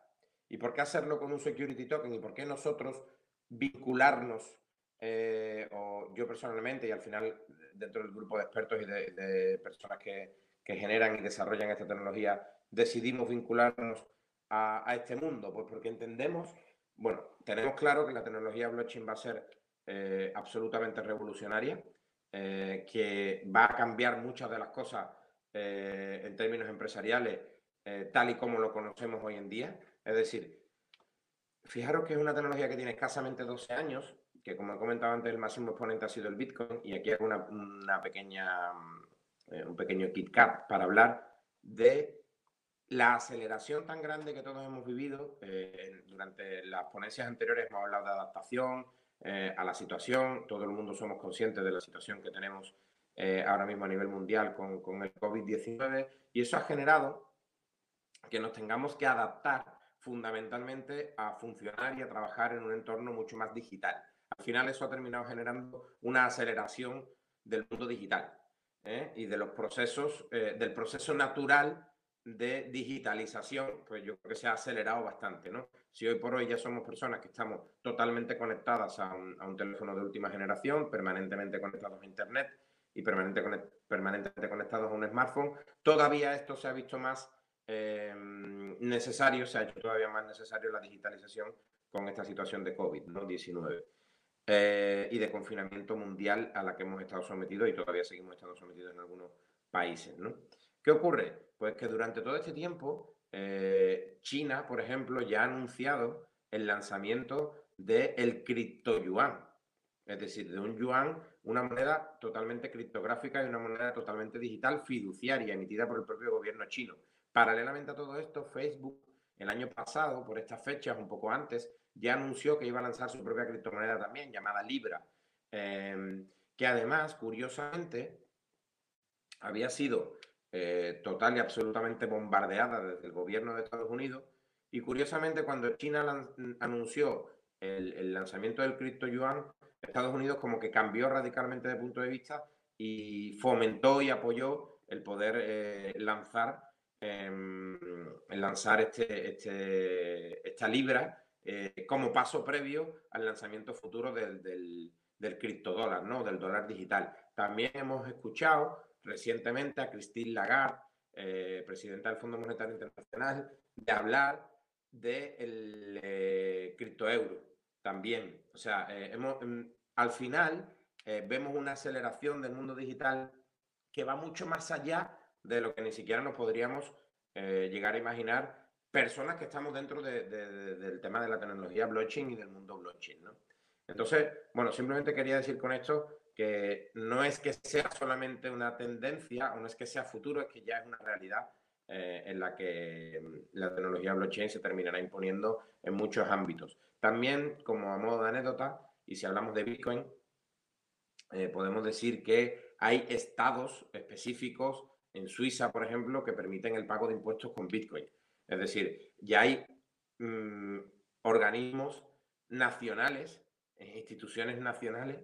¿Y 0.48 0.58
por 0.58 0.74
qué 0.74 0.82
hacerlo 0.82 1.18
con 1.18 1.32
un 1.32 1.40
security 1.40 1.86
token? 1.86 2.12
¿Y 2.12 2.18
por 2.18 2.34
qué 2.34 2.44
nosotros 2.44 3.02
vincularnos, 3.48 4.56
eh, 4.98 5.68
o 5.72 6.12
yo 6.14 6.26
personalmente, 6.26 6.88
y 6.88 6.90
al 6.90 7.00
final 7.00 7.40
dentro 7.74 8.02
del 8.02 8.12
grupo 8.12 8.38
de 8.38 8.44
expertos 8.44 8.80
y 8.80 8.86
de, 8.86 9.58
personas 9.62 9.98
que, 9.98 10.46
generan 10.64 11.16
y 11.16 11.22
desarrollan 11.22 11.70
esta 11.70 11.86
tecnología, 11.86 12.42
decidimos 12.70 13.28
vincularnos 13.28 14.04
a, 14.50 14.94
este 14.96 15.14
mundo? 15.14 15.52
Pues 15.52 15.66
porque 15.68 15.88
entendemos, 15.88 16.52
bueno, 16.96 17.22
tenemos 17.44 17.74
claro 17.76 18.04
que 18.04 18.12
la 18.12 18.24
tecnología 18.24 18.68
blockchain 18.68 19.06
va 19.06 19.12
a 19.12 19.16
ser 19.16 19.46
eh, 19.86 20.32
absolutamente 20.34 21.02
revolucionaria, 21.02 21.80
eh, 22.32 22.84
que 22.90 23.44
va 23.54 23.66
a 23.66 23.76
cambiar 23.76 24.18
muchas 24.18 24.50
de 24.50 24.58
las 24.58 24.68
cosas 24.68 25.08
en 25.58 26.36
términos 26.36 26.68
empresariales, 26.68 27.40
tal 28.12 28.28
y 28.28 28.34
como 28.34 28.58
lo 28.58 28.74
conocemos 28.74 29.24
hoy 29.24 29.36
en 29.36 29.48
día. 29.48 29.80
Es 30.04 30.14
decir, 30.14 30.65
Fijaros 31.66 32.04
que 32.04 32.14
es 32.14 32.18
una 32.18 32.34
tecnología 32.34 32.68
que 32.68 32.76
tiene 32.76 32.92
escasamente 32.92 33.44
12 33.44 33.72
años, 33.72 34.14
que 34.42 34.56
como 34.56 34.74
he 34.74 34.78
comentado 34.78 35.12
antes, 35.12 35.32
el 35.32 35.38
máximo 35.38 35.70
exponente 35.70 36.04
ha 36.04 36.08
sido 36.08 36.28
el 36.28 36.36
Bitcoin, 36.36 36.80
y 36.84 36.94
aquí 36.94 37.10
hago 37.10 37.24
una, 37.24 38.00
pequeña, 38.02 38.72
eh, 39.48 39.64
un 39.64 39.74
pequeño 39.74 40.12
KitKat 40.12 40.68
para 40.68 40.84
hablar 40.84 41.36
de 41.62 42.22
la 42.88 43.16
aceleración 43.16 43.84
tan 43.84 44.00
grande 44.00 44.32
que 44.32 44.42
todos 44.42 44.64
hemos 44.64 44.84
vivido. 44.84 45.38
Eh, 45.40 46.02
durante 46.06 46.64
las 46.64 46.84
ponencias 46.84 47.26
anteriores 47.26 47.66
hemos 47.68 47.82
hablado 47.82 48.04
de 48.04 48.10
adaptación 48.12 48.86
eh, 49.20 49.52
a 49.56 49.64
la 49.64 49.74
situación, 49.74 50.46
todo 50.46 50.62
el 50.62 50.70
mundo 50.70 50.94
somos 50.94 51.18
conscientes 51.18 51.64
de 51.64 51.72
la 51.72 51.80
situación 51.80 52.22
que 52.22 52.30
tenemos 52.30 52.74
ahora 53.46 53.64
mismo 53.64 53.86
a 53.86 53.88
nivel 53.88 54.08
mundial 54.08 54.54
con, 54.54 54.82
con 54.82 55.02
el 55.02 55.10
COVID-19, 55.14 56.06
y 56.34 56.42
eso 56.42 56.58
ha 56.58 56.60
generado 56.60 57.32
que 58.28 58.38
nos 58.38 58.52
tengamos 58.52 58.94
que 58.94 59.06
adaptar 59.06 59.75
fundamentalmente 60.06 61.14
a 61.16 61.32
funcionar 61.32 61.98
y 61.98 62.02
a 62.02 62.08
trabajar 62.08 62.52
en 62.52 62.62
un 62.62 62.72
entorno 62.72 63.12
mucho 63.12 63.36
más 63.36 63.52
digital. 63.52 64.00
Al 64.38 64.44
final 64.44 64.68
eso 64.68 64.84
ha 64.84 64.88
terminado 64.88 65.24
generando 65.24 65.96
una 66.02 66.26
aceleración 66.26 67.04
del 67.42 67.66
mundo 67.68 67.88
digital 67.88 68.32
¿eh? 68.84 69.12
y 69.16 69.26
de 69.26 69.36
los 69.36 69.50
procesos, 69.50 70.28
eh, 70.30 70.54
del 70.56 70.72
proceso 70.72 71.12
natural 71.12 71.90
de 72.24 72.68
digitalización, 72.70 73.82
pues 73.84 74.04
yo 74.04 74.16
creo 74.18 74.30
que 74.30 74.36
se 74.36 74.46
ha 74.46 74.52
acelerado 74.52 75.04
bastante, 75.04 75.50
¿no? 75.50 75.70
Si 75.90 76.06
hoy 76.06 76.20
por 76.20 76.36
hoy 76.36 76.46
ya 76.46 76.56
somos 76.56 76.84
personas 76.84 77.20
que 77.20 77.28
estamos 77.28 77.60
totalmente 77.82 78.38
conectadas 78.38 79.00
a 79.00 79.12
un, 79.12 79.56
teléfono 79.56 79.94
de 79.94 80.02
última 80.02 80.30
generación, 80.30 80.88
permanentemente 80.88 81.60
conectados 81.60 82.00
a 82.00 82.06
Internet 82.06 82.48
y 82.94 83.02
permanentemente 83.02 84.48
conectados 84.48 84.90
a 84.90 84.94
un 84.94 85.08
smartphone, 85.08 85.52
todavía 85.82 86.34
esto 86.34 86.56
se 86.56 86.68
ha 86.68 86.72
visto 86.72 86.96
más 86.96 87.28
Em, 87.66 88.78
necesario, 88.80 89.44
se 89.46 89.58
ha 89.58 89.62
hecho 89.62 89.80
todavía 89.80 90.08
más 90.08 90.24
necesario 90.26 90.70
la 90.70 90.80
digitalización 90.80 91.52
con 91.90 92.08
esta 92.08 92.24
situación 92.24 92.62
de 92.62 92.76
COVID-19 92.76 93.84
eh, 94.46 95.08
y 95.10 95.18
de 95.18 95.30
confinamiento 95.30 95.96
mundial 95.96 96.52
a 96.54 96.62
la 96.62 96.76
que 96.76 96.84
hemos 96.84 97.00
estado 97.02 97.22
sometidos 97.22 97.68
y 97.68 97.72
todavía 97.72 98.04
seguimos 98.04 98.34
estando 98.34 98.54
sometidos 98.54 98.92
en 98.92 99.00
algunos 99.00 99.32
países. 99.70 100.16
¿no? 100.18 100.32
¿Qué 100.82 100.92
ocurre? 100.92 101.50
Pues 101.58 101.74
que 101.74 101.88
durante 101.88 102.20
todo 102.20 102.36
este 102.36 102.52
tiempo 102.52 103.16
eh, 103.32 104.18
China, 104.22 104.66
por 104.66 104.80
ejemplo, 104.80 105.20
ya 105.20 105.42
ha 105.42 105.44
anunciado 105.44 106.28
el 106.50 106.66
lanzamiento 106.66 107.66
del 107.76 108.14
el 108.16 108.44
cripto 108.44 109.02
yuan, 109.02 109.44
es 110.06 110.18
decir, 110.20 110.50
de 110.50 110.60
un 110.60 110.76
yuan, 110.76 111.20
una 111.42 111.62
moneda 111.62 112.16
totalmente 112.20 112.70
criptográfica 112.70 113.42
y 113.42 113.48
una 113.48 113.58
moneda 113.58 113.92
totalmente 113.92 114.38
digital 114.38 114.82
fiduciaria 114.82 115.54
emitida 115.54 115.86
por 115.86 115.98
el 115.98 116.04
propio 116.04 116.30
gobierno 116.30 116.64
chino. 116.66 116.96
Paralelamente 117.36 117.90
a 117.90 117.94
todo 117.94 118.18
esto, 118.18 118.46
Facebook 118.46 118.98
el 119.36 119.50
año 119.50 119.68
pasado, 119.68 120.24
por 120.24 120.38
estas 120.38 120.64
fechas, 120.64 120.96
un 120.96 121.06
poco 121.06 121.30
antes, 121.30 121.70
ya 121.92 122.14
anunció 122.14 122.58
que 122.58 122.64
iba 122.64 122.78
a 122.78 122.82
lanzar 122.82 123.10
su 123.10 123.22
propia 123.22 123.46
criptomoneda 123.46 123.98
también, 123.98 124.32
llamada 124.32 124.62
Libra, 124.62 125.04
em, 125.50 126.26
que 126.56 126.66
además, 126.66 127.14
curiosamente, 127.16 128.24
había 129.40 129.68
sido 129.68 130.18
eh, 130.50 131.02
total 131.04 131.36
y 131.36 131.40
absolutamente 131.40 132.06
bombardeada 132.06 132.80
desde 132.80 133.06
el 133.06 133.12
gobierno 133.12 133.54
de 133.54 133.64
Estados 133.64 133.90
Unidos. 133.90 134.24
Y 134.70 134.80
curiosamente, 134.80 135.44
cuando 135.44 135.76
China 135.76 136.30
anunció 136.60 137.26
el, 137.60 138.14
lanzamiento 138.14 138.62
del 138.62 138.78
cripto 138.78 139.08
yuan, 139.08 139.44
Estados 139.82 140.14
Unidos 140.14 140.38
como 140.38 140.58
que 140.58 140.70
cambió 140.70 141.10
radicalmente 141.10 141.68
de 141.68 141.76
punto 141.76 142.00
de 142.00 142.08
vista 142.08 142.46
y 142.78 143.34
fomentó 143.42 144.00
y 144.00 144.08
apoyó 144.08 144.80
el 144.88 145.02
poder 145.02 146.00
lanzar, 146.00 146.62
em, 146.62 146.65
lanzar 148.30 148.80
este, 148.80 149.30
este, 149.30 150.48
esta 150.48 150.68
libra 150.68 151.22
como 151.86 152.12
paso 152.12 152.44
previo 152.44 153.02
al 153.10 153.24
lanzamiento 153.24 153.74
futuro 153.74 154.12
del, 154.12 154.42
del, 154.42 154.92
del 155.18 155.38
criptodólar, 155.38 156.02
¿no? 156.04 156.22
del 156.22 156.38
dólar 156.38 156.66
digital. 156.66 157.14
También 157.34 157.70
hemos 157.74 158.06
escuchado 158.08 158.82
recientemente 159.04 159.80
a 159.80 159.90
Christine 159.90 160.32
Lagarde, 160.32 160.80
eh, 161.12 161.64
presidenta 161.66 162.10
del 162.10 162.18
Fondo 162.18 162.38
Monetario 162.38 162.74
Internacional, 162.74 163.50
de 163.74 163.92
hablar 163.92 164.46
del 164.90 166.00
eh, 166.02 166.74
criptoeuro 166.76 167.42
también. 167.80 168.44
O 168.52 168.58
sea, 168.58 168.86
eh, 168.90 169.12
hemos, 169.12 169.38
mm, 169.40 169.62
al 169.96 170.10
final 170.10 170.72
vemos 171.28 171.54
una 171.54 171.72
aceleración 171.72 172.42
del 172.42 172.50
mundo 172.50 172.74
digital 172.74 173.30
que 173.92 174.02
va 174.02 174.16
mucho 174.16 174.44
más 174.44 174.72
allá 174.72 175.16
de 175.46 175.60
lo 175.60 175.74
que 175.74 175.82
ni 175.82 175.92
siquiera 175.92 176.22
nos 176.22 176.34
podríamos 176.34 176.92
llegar 177.34 177.94
a 177.94 177.98
imaginar 177.98 178.66
personas 178.90 179.36
que 179.36 179.44
estamos 179.44 179.74
dentro 179.74 180.00
del 180.00 181.00
tema 181.02 181.20
de 181.20 181.28
la 181.28 181.38
tecnología 181.38 181.86
blockchain 181.86 182.30
y 182.30 182.36
del 182.36 182.48
mundo 182.48 182.78
blockchain. 182.78 183.22
¿no? 183.22 183.36
Entonces, 183.86 184.28
bueno, 184.54 184.72
simplemente 184.72 185.14
quería 185.14 185.36
decir 185.36 185.58
con 185.58 185.72
esto 185.72 186.08
que 186.34 186.90
no 186.94 187.24
es 187.24 187.38
que 187.38 187.52
sea 187.52 187.90
solamente 187.90 188.50
una 188.50 188.76
tendencia 188.76 189.54
o 189.54 189.60
no 189.60 189.66
es 189.66 189.74
que 189.74 189.86
sea 189.86 190.04
futuro, 190.04 190.40
es 190.40 190.48
que 190.48 190.62
ya 190.62 190.78
es 190.78 190.86
una 190.86 190.98
realidad 190.98 191.48
eh, 191.88 192.24
en 192.26 192.40
la 192.40 192.54
que 192.54 193.20
mm, 193.22 193.58
la 193.58 193.74
tecnología 193.74 194.14
blockchain 194.14 194.50
se 194.50 194.60
terminará 194.60 194.98
imponiendo 194.98 195.62
en 195.82 195.94
muchos 195.94 196.28
ámbitos. 196.28 196.78
También, 197.00 197.62
como 197.64 197.92
a 197.92 197.96
modo 197.96 198.22
de 198.22 198.28
anécdota, 198.28 198.80
y 199.06 199.16
si 199.16 199.24
hablamos 199.24 199.54
de 199.54 199.64
Bitcoin, 199.64 200.06
eh, 201.32 201.48
podemos 201.48 201.84
decir 201.84 202.22
que 202.22 202.74
hay 202.78 203.06
estados 203.08 203.86
específicos 203.92 204.84
en 205.16 205.28
Suiza, 205.28 205.70
por 205.72 205.84
ejemplo, 205.84 206.22
que 206.22 206.32
permiten 206.32 206.76
el 206.76 206.86
pago 206.86 207.08
de 207.08 207.14
impuestos 207.14 207.52
con 207.52 207.68
Bitcoin. 207.68 208.04
Es 208.46 208.58
decir, 208.58 209.14
ya 209.18 209.40
hay 209.40 209.64
mm, 210.18 210.78
organismos 211.22 212.04
nacionales, 212.48 213.42
e 213.76 213.98
instituciones 213.98 214.58
nacionales 214.58 215.22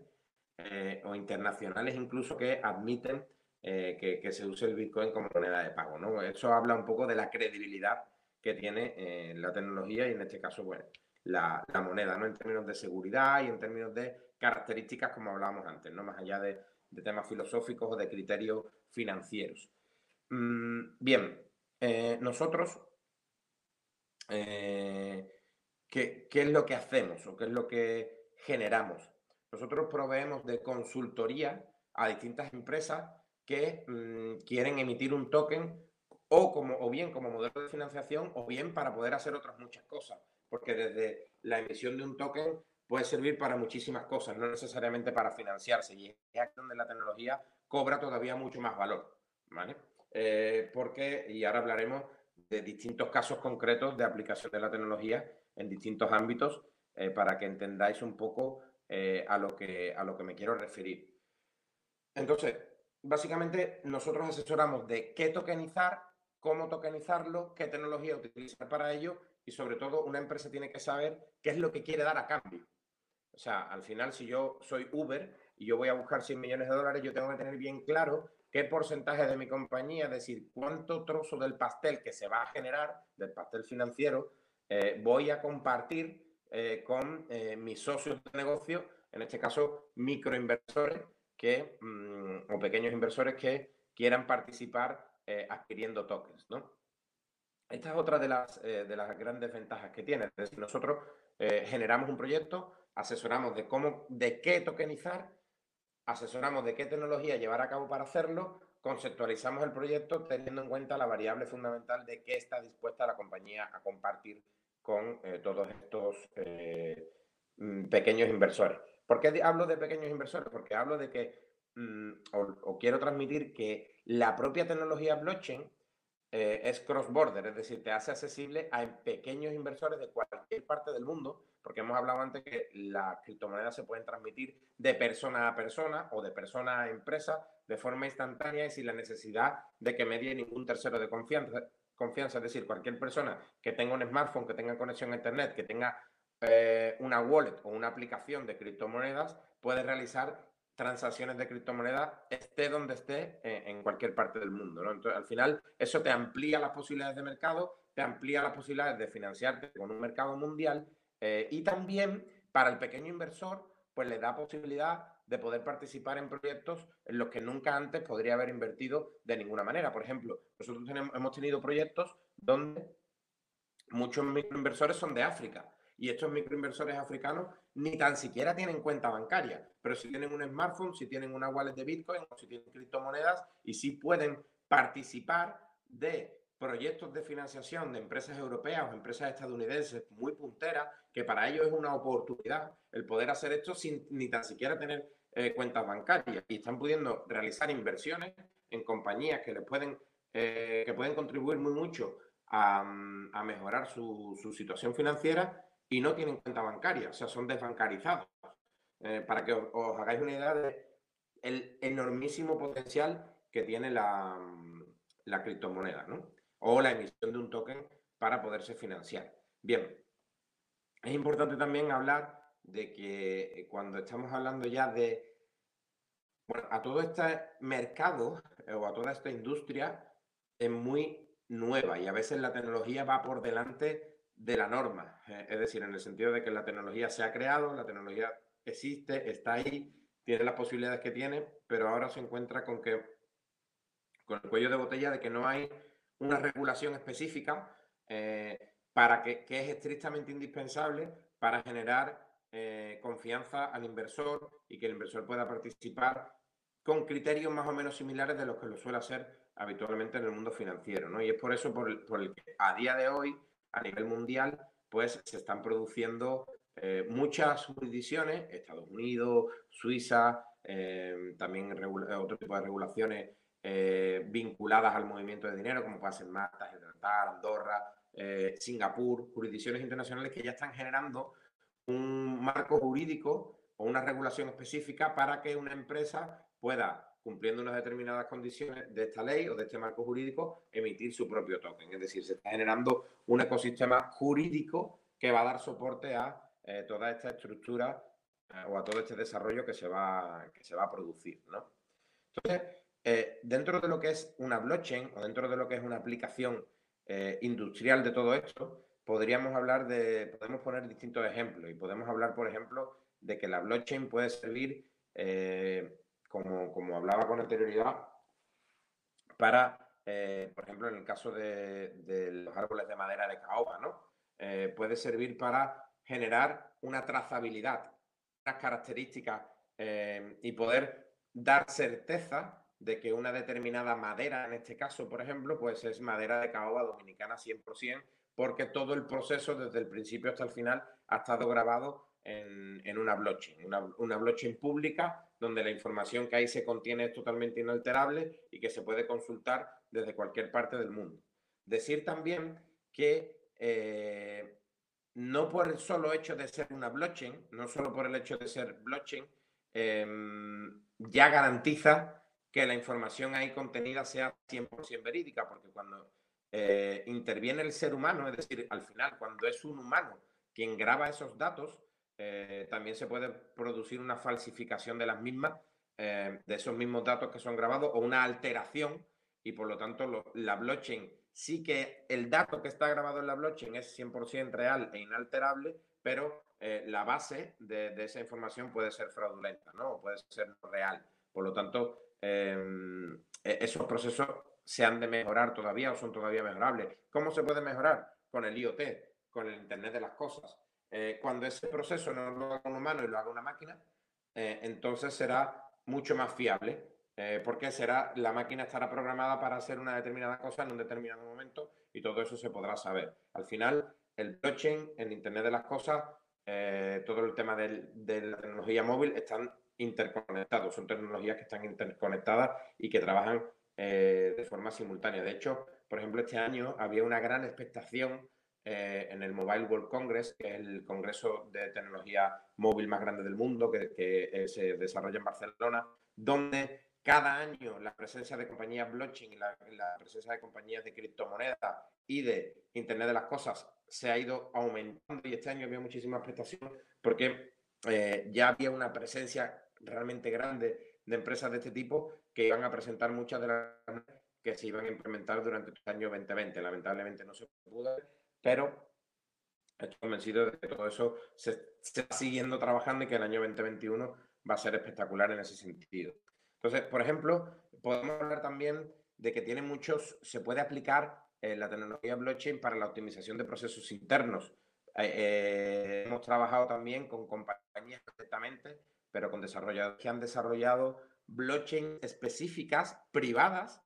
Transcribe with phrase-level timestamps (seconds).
[0.59, 3.25] eh, o internacionales incluso que admiten
[3.63, 5.99] eh, que, se use el Bitcoin como moneda de pago.
[5.99, 6.21] ¿no?
[6.21, 8.03] Eso habla un poco de la credibilidad
[8.41, 10.85] que tiene eh, la tecnología y en este caso, bueno,
[11.25, 12.27] la, moneda, ¿no?
[12.27, 16.03] En términos de seguridad y en términos de características como hablábamos antes, ¿no?
[16.03, 16.61] Más allá de,
[17.05, 19.71] temas filosóficos o de criterios financieros.
[20.31, 21.39] Mm, bien,
[22.21, 22.81] nosotros,
[24.29, 25.29] ¿qué,
[25.91, 29.11] ¿qué es lo que hacemos o qué es lo que generamos?
[29.53, 33.11] Nosotros proveemos de consultoría a distintas empresas
[33.45, 35.87] que mm, quieren emitir un token
[36.29, 39.85] o, como, o bien como modelo de financiación o bien para poder hacer otras muchas
[39.85, 40.19] cosas.
[40.49, 45.33] Porque desde la emisión de un token puede servir para muchísimas cosas, no necesariamente para
[45.33, 45.95] financiarse.
[45.95, 49.19] Y es donde la tecnología cobra todavía mucho más valor.
[49.51, 49.77] ¿vale?
[50.15, 52.05] Eh, porque, y ahora hablaremos
[52.49, 56.61] de distintos casos concretos de aplicación de la tecnología en distintos ámbitos
[56.95, 60.55] eh, para que entendáis un poco eh, a, lo que, a lo que me quiero
[60.55, 61.19] referir.
[62.15, 62.57] Entonces,
[63.01, 66.03] básicamente nosotros asesoramos de qué tokenizar,
[66.39, 71.33] cómo tokenizarlo, qué tecnología utilizar para ello y sobre todo una empresa tiene que saber
[71.41, 72.67] qué es lo que quiere dar a cambio.
[73.33, 76.69] O sea, al final si yo soy Uber y yo voy a buscar 100 millones
[76.69, 80.51] de dólares, yo tengo que tener bien claro qué porcentaje de mi compañía, es decir,
[80.53, 84.35] cuánto trozo del pastel que se va a generar, del pastel financiero,
[84.69, 91.03] eh, voy a compartir eh, con eh, mis socios de negocio, en este caso microinversores
[91.35, 95.11] que, mm, o pequeños inversores que quieran participar
[95.49, 96.45] adquiriendo tokens.
[96.51, 96.73] ¿no?
[97.71, 100.31] Esta es otra de las, de las grandes ventajas que tiene.
[100.59, 100.99] Nosotros
[101.39, 105.33] generamos un proyecto, asesoramos de cómo, de qué tokenizar,
[106.07, 110.99] asesoramos de qué tecnología llevar a cabo para hacerlo, conceptualizamos el proyecto teniendo en cuenta
[110.99, 114.43] la variable fundamental de qué está dispuesta la compañía a compartir
[114.83, 117.09] con eh, todos estos eh,
[117.57, 118.79] mm, pequeños inversores.
[119.07, 120.49] ¿Por qué hablo de pequeños inversores?
[120.51, 121.39] Porque hablo de que,
[121.77, 125.71] mm, o, quiero transmitir que la propia tecnología blockchain
[126.33, 131.05] eh, es cross-border, es decir, te hace accesible a pequeños inversores de cualquier parte del
[131.05, 136.09] mundo, porque hemos hablado antes que las criptomonedas se pueden transmitir de persona a persona
[136.13, 140.35] o de persona a empresa de forma instantánea y sin la necesidad de que medie
[140.35, 141.63] ningún tercero de confianza,
[141.95, 145.63] confianza, es decir, cualquier persona que tenga un smartphone, que tenga conexión a Internet, que
[145.63, 145.97] tenga
[146.41, 152.95] eh, una wallet o una aplicación de criptomonedas, puede realizar transacciones de criptomonedas esté donde
[152.95, 154.83] esté eh, en cualquier parte del mundo.
[154.83, 159.07] Entonces, al final, eso te amplía las posibilidades de mercado, te amplía las posibilidades de
[159.07, 160.89] financiarte con un mercado mundial
[161.25, 166.29] eh, y también para el pequeño inversor, pues le da posibilidad de poder participar en
[166.29, 169.93] proyectos en los que nunca antes podría haber invertido de ninguna manera.
[169.93, 172.85] Por ejemplo, nosotros hemos tenido proyectos donde
[173.91, 179.65] muchos microinversores son de África y estos microinversores africanos ni tan siquiera tienen cuenta bancaria,
[179.81, 183.45] pero si tienen un smartphone, si tienen una wallet de Bitcoin o si tienen criptomonedas
[183.63, 190.33] y si pueden participar de proyectos de financiación de empresas europeas o empresas estadounidenses muy
[190.33, 194.79] punteras, que para ellos es una oportunidad el poder hacer esto sin ni tan siquiera
[194.79, 198.35] tener eh, cuentas bancarias y están pudiendo realizar inversiones
[198.71, 199.99] en compañías que les pueden,
[200.33, 202.85] eh, que pueden contribuir muy mucho a,
[203.45, 208.29] mejorar su, situación financiera y no tienen cuenta bancaria, o sea, son desbancarizados.
[209.01, 214.39] Eh, para que os, hagáis una idea del enormísimo potencial que tiene la,
[215.25, 216.31] la criptomoneda, ¿no?
[216.63, 217.87] O la emisión de un token
[218.19, 219.35] para poderse financiar.
[219.63, 219.97] Bien,
[221.03, 225.29] es importante también hablar de que eh, cuando estamos hablando ya de
[226.47, 230.09] Bueno, a todo este mercado eh, o a toda esta industria
[230.59, 235.21] es muy nueva y a veces la tecnología va por delante de la norma.
[235.27, 238.33] Eh, es decir, en el sentido de que la tecnología se ha creado, la tecnología
[238.65, 243.21] existe, está ahí, tiene las posibilidades que tiene, pero ahora se encuentra con que
[244.25, 245.69] con el cuello de botella de que no hay
[246.23, 247.77] una regulación específica
[248.09, 248.59] eh,
[248.93, 255.27] para que, es estrictamente indispensable para generar eh, confianza al inversor y que el inversor
[255.27, 256.33] pueda participar
[256.83, 260.31] con criterios más o menos similares de los que lo suele hacer habitualmente en el
[260.31, 261.09] mundo financiero.
[261.09, 261.21] ¿no?
[261.21, 263.37] Y es por eso por el, que a día de hoy,
[263.73, 264.59] a nivel mundial,
[264.89, 270.45] pues se están produciendo eh, muchas jurisdicciones, Estados Unidos, Suiza,
[271.37, 276.69] también otro tipo de regulaciones eh, vinculadas al movimiento de dinero, como puede ser Malta,
[276.73, 281.35] Gibraltar, Andorra, eh, Singapur, jurisdicciones internacionales que ya están generando
[281.87, 288.27] un marco jurídico o una regulación específica para que una empresa pueda, cumpliendo unas determinadas
[288.27, 291.93] condiciones de esta ley o de este marco jurídico, emitir su propio token.
[291.93, 296.85] Es decir, se está generando un ecosistema jurídico que va a dar soporte a eh,
[296.87, 298.09] toda esta estructura
[298.69, 301.43] o a todo este desarrollo que se va, que se va a producir.
[301.47, 301.73] ¿no?
[302.35, 305.83] Entonces, eh, dentro de lo que es una blockchain o dentro de lo que es
[305.83, 306.65] una aplicación
[307.07, 312.35] eh, industrial de todo esto, podríamos hablar de, podemos poner distintos ejemplos y podemos hablar,
[312.35, 318.09] por ejemplo, de que la blockchain puede servir, eh, como, como, hablaba con anterioridad,
[319.37, 319.77] para,
[320.55, 324.13] por ejemplo, en el caso de, de, los árboles de madera de caoba, ¿no?
[324.77, 327.93] puede servir para generar una trazabilidad,
[328.45, 329.43] unas características
[329.79, 335.85] y poder dar certeza de que una determinada madera, en este caso, por ejemplo, pues
[335.85, 338.03] es madera de caoba dominicana 100%,
[338.35, 343.15] porque todo el proceso, desde el principio hasta el final, ha estado grabado en, una
[343.15, 348.61] blockchain, una, blockchain pública donde la información que ahí se contiene es totalmente inalterable y
[348.61, 351.23] que se puede consultar desde cualquier parte del mundo.
[351.65, 352.59] Decir también
[352.93, 354.59] que eh,
[355.15, 358.49] no por el solo hecho de ser una blockchain, no solo por el hecho de
[358.49, 359.27] ser blockchain,
[359.75, 362.22] em, ya garantiza
[362.53, 366.13] que la información ahí contenida sea 100% verídica, porque cuando
[366.53, 370.21] eh, interviene el ser humano, es decir, al final, cuando es un humano
[370.53, 371.81] quien graba esos datos,
[372.19, 375.59] eh, también se puede producir una falsificación de las mismas,
[375.97, 379.03] eh, de esos mismos datos que son grabados, o una alteración,
[379.43, 383.35] y por lo tanto la blockchain sí que el dato que está grabado en la
[383.35, 389.09] blockchain es 100% real e inalterable, pero la base de, de, esa información puede ser
[389.09, 389.95] fraudulenta, ¿no?
[389.95, 391.05] O puede ser real.
[391.33, 394.29] Por lo tanto, Em, e-, esos procesos
[394.65, 396.97] se han de mejorar todavía o son todavía mejorables.
[397.11, 398.09] ¿Cómo se puede mejorar?
[398.31, 398.81] Con el IoT,
[399.31, 400.57] con el Internet de las Cosas.
[400.91, 403.83] Eh, cuando ese proceso no lo haga un humano y lo haga una máquina,
[404.35, 409.81] eh, entonces será mucho más fiable, eh, porque será, la máquina estará programada para hacer
[409.81, 413.15] una determinada cosa en un determinado momento y todo eso se podrá saber.
[413.33, 416.05] Al final, el blockchain, el Internet de las Cosas,
[417.07, 422.89] todo el tema de la tecnología móvil están interconectados, son tecnologías que están interconectadas y
[422.89, 423.43] que trabajan
[423.77, 425.23] eh, de forma simultánea.
[425.23, 428.29] De hecho, por ejemplo, este año había una gran expectación
[428.65, 433.25] eh, en el Mobile World Congress, que es el congreso de tecnología móvil más grande
[433.25, 438.91] del mundo, que, eh, se desarrolla en Barcelona, donde cada año la presencia de compañías
[438.93, 439.57] blockchain y la,
[439.99, 445.29] presencia de compañías de criptomonedas y de Internet de las Cosas se ha ido aumentando
[445.29, 447.52] y este año había muchísima expectación porque
[448.31, 453.11] ya había una presencia realmente grande de empresas de este tipo que iban a presentar
[453.13, 453.69] muchas de las
[454.43, 456.61] que se iban a implementar durante el año 2020.
[456.61, 457.97] Lamentablemente no se pudo,
[458.41, 458.93] pero
[459.79, 464.17] estoy convencido de que todo eso se, está siguiendo trabajando y que el año 2021
[464.49, 466.15] va a ser espectacular en ese sentido.
[466.57, 471.69] Entonces, por ejemplo, podemos hablar también de que tiene muchos, se puede aplicar eh, la
[471.69, 474.53] tecnología blockchain para la optimización de procesos internos.
[474.97, 481.99] Eh, eh, hemos trabajado también con compañías directamente pero con desarrolladores que han desarrollado blockchain
[482.01, 483.83] específicas privadas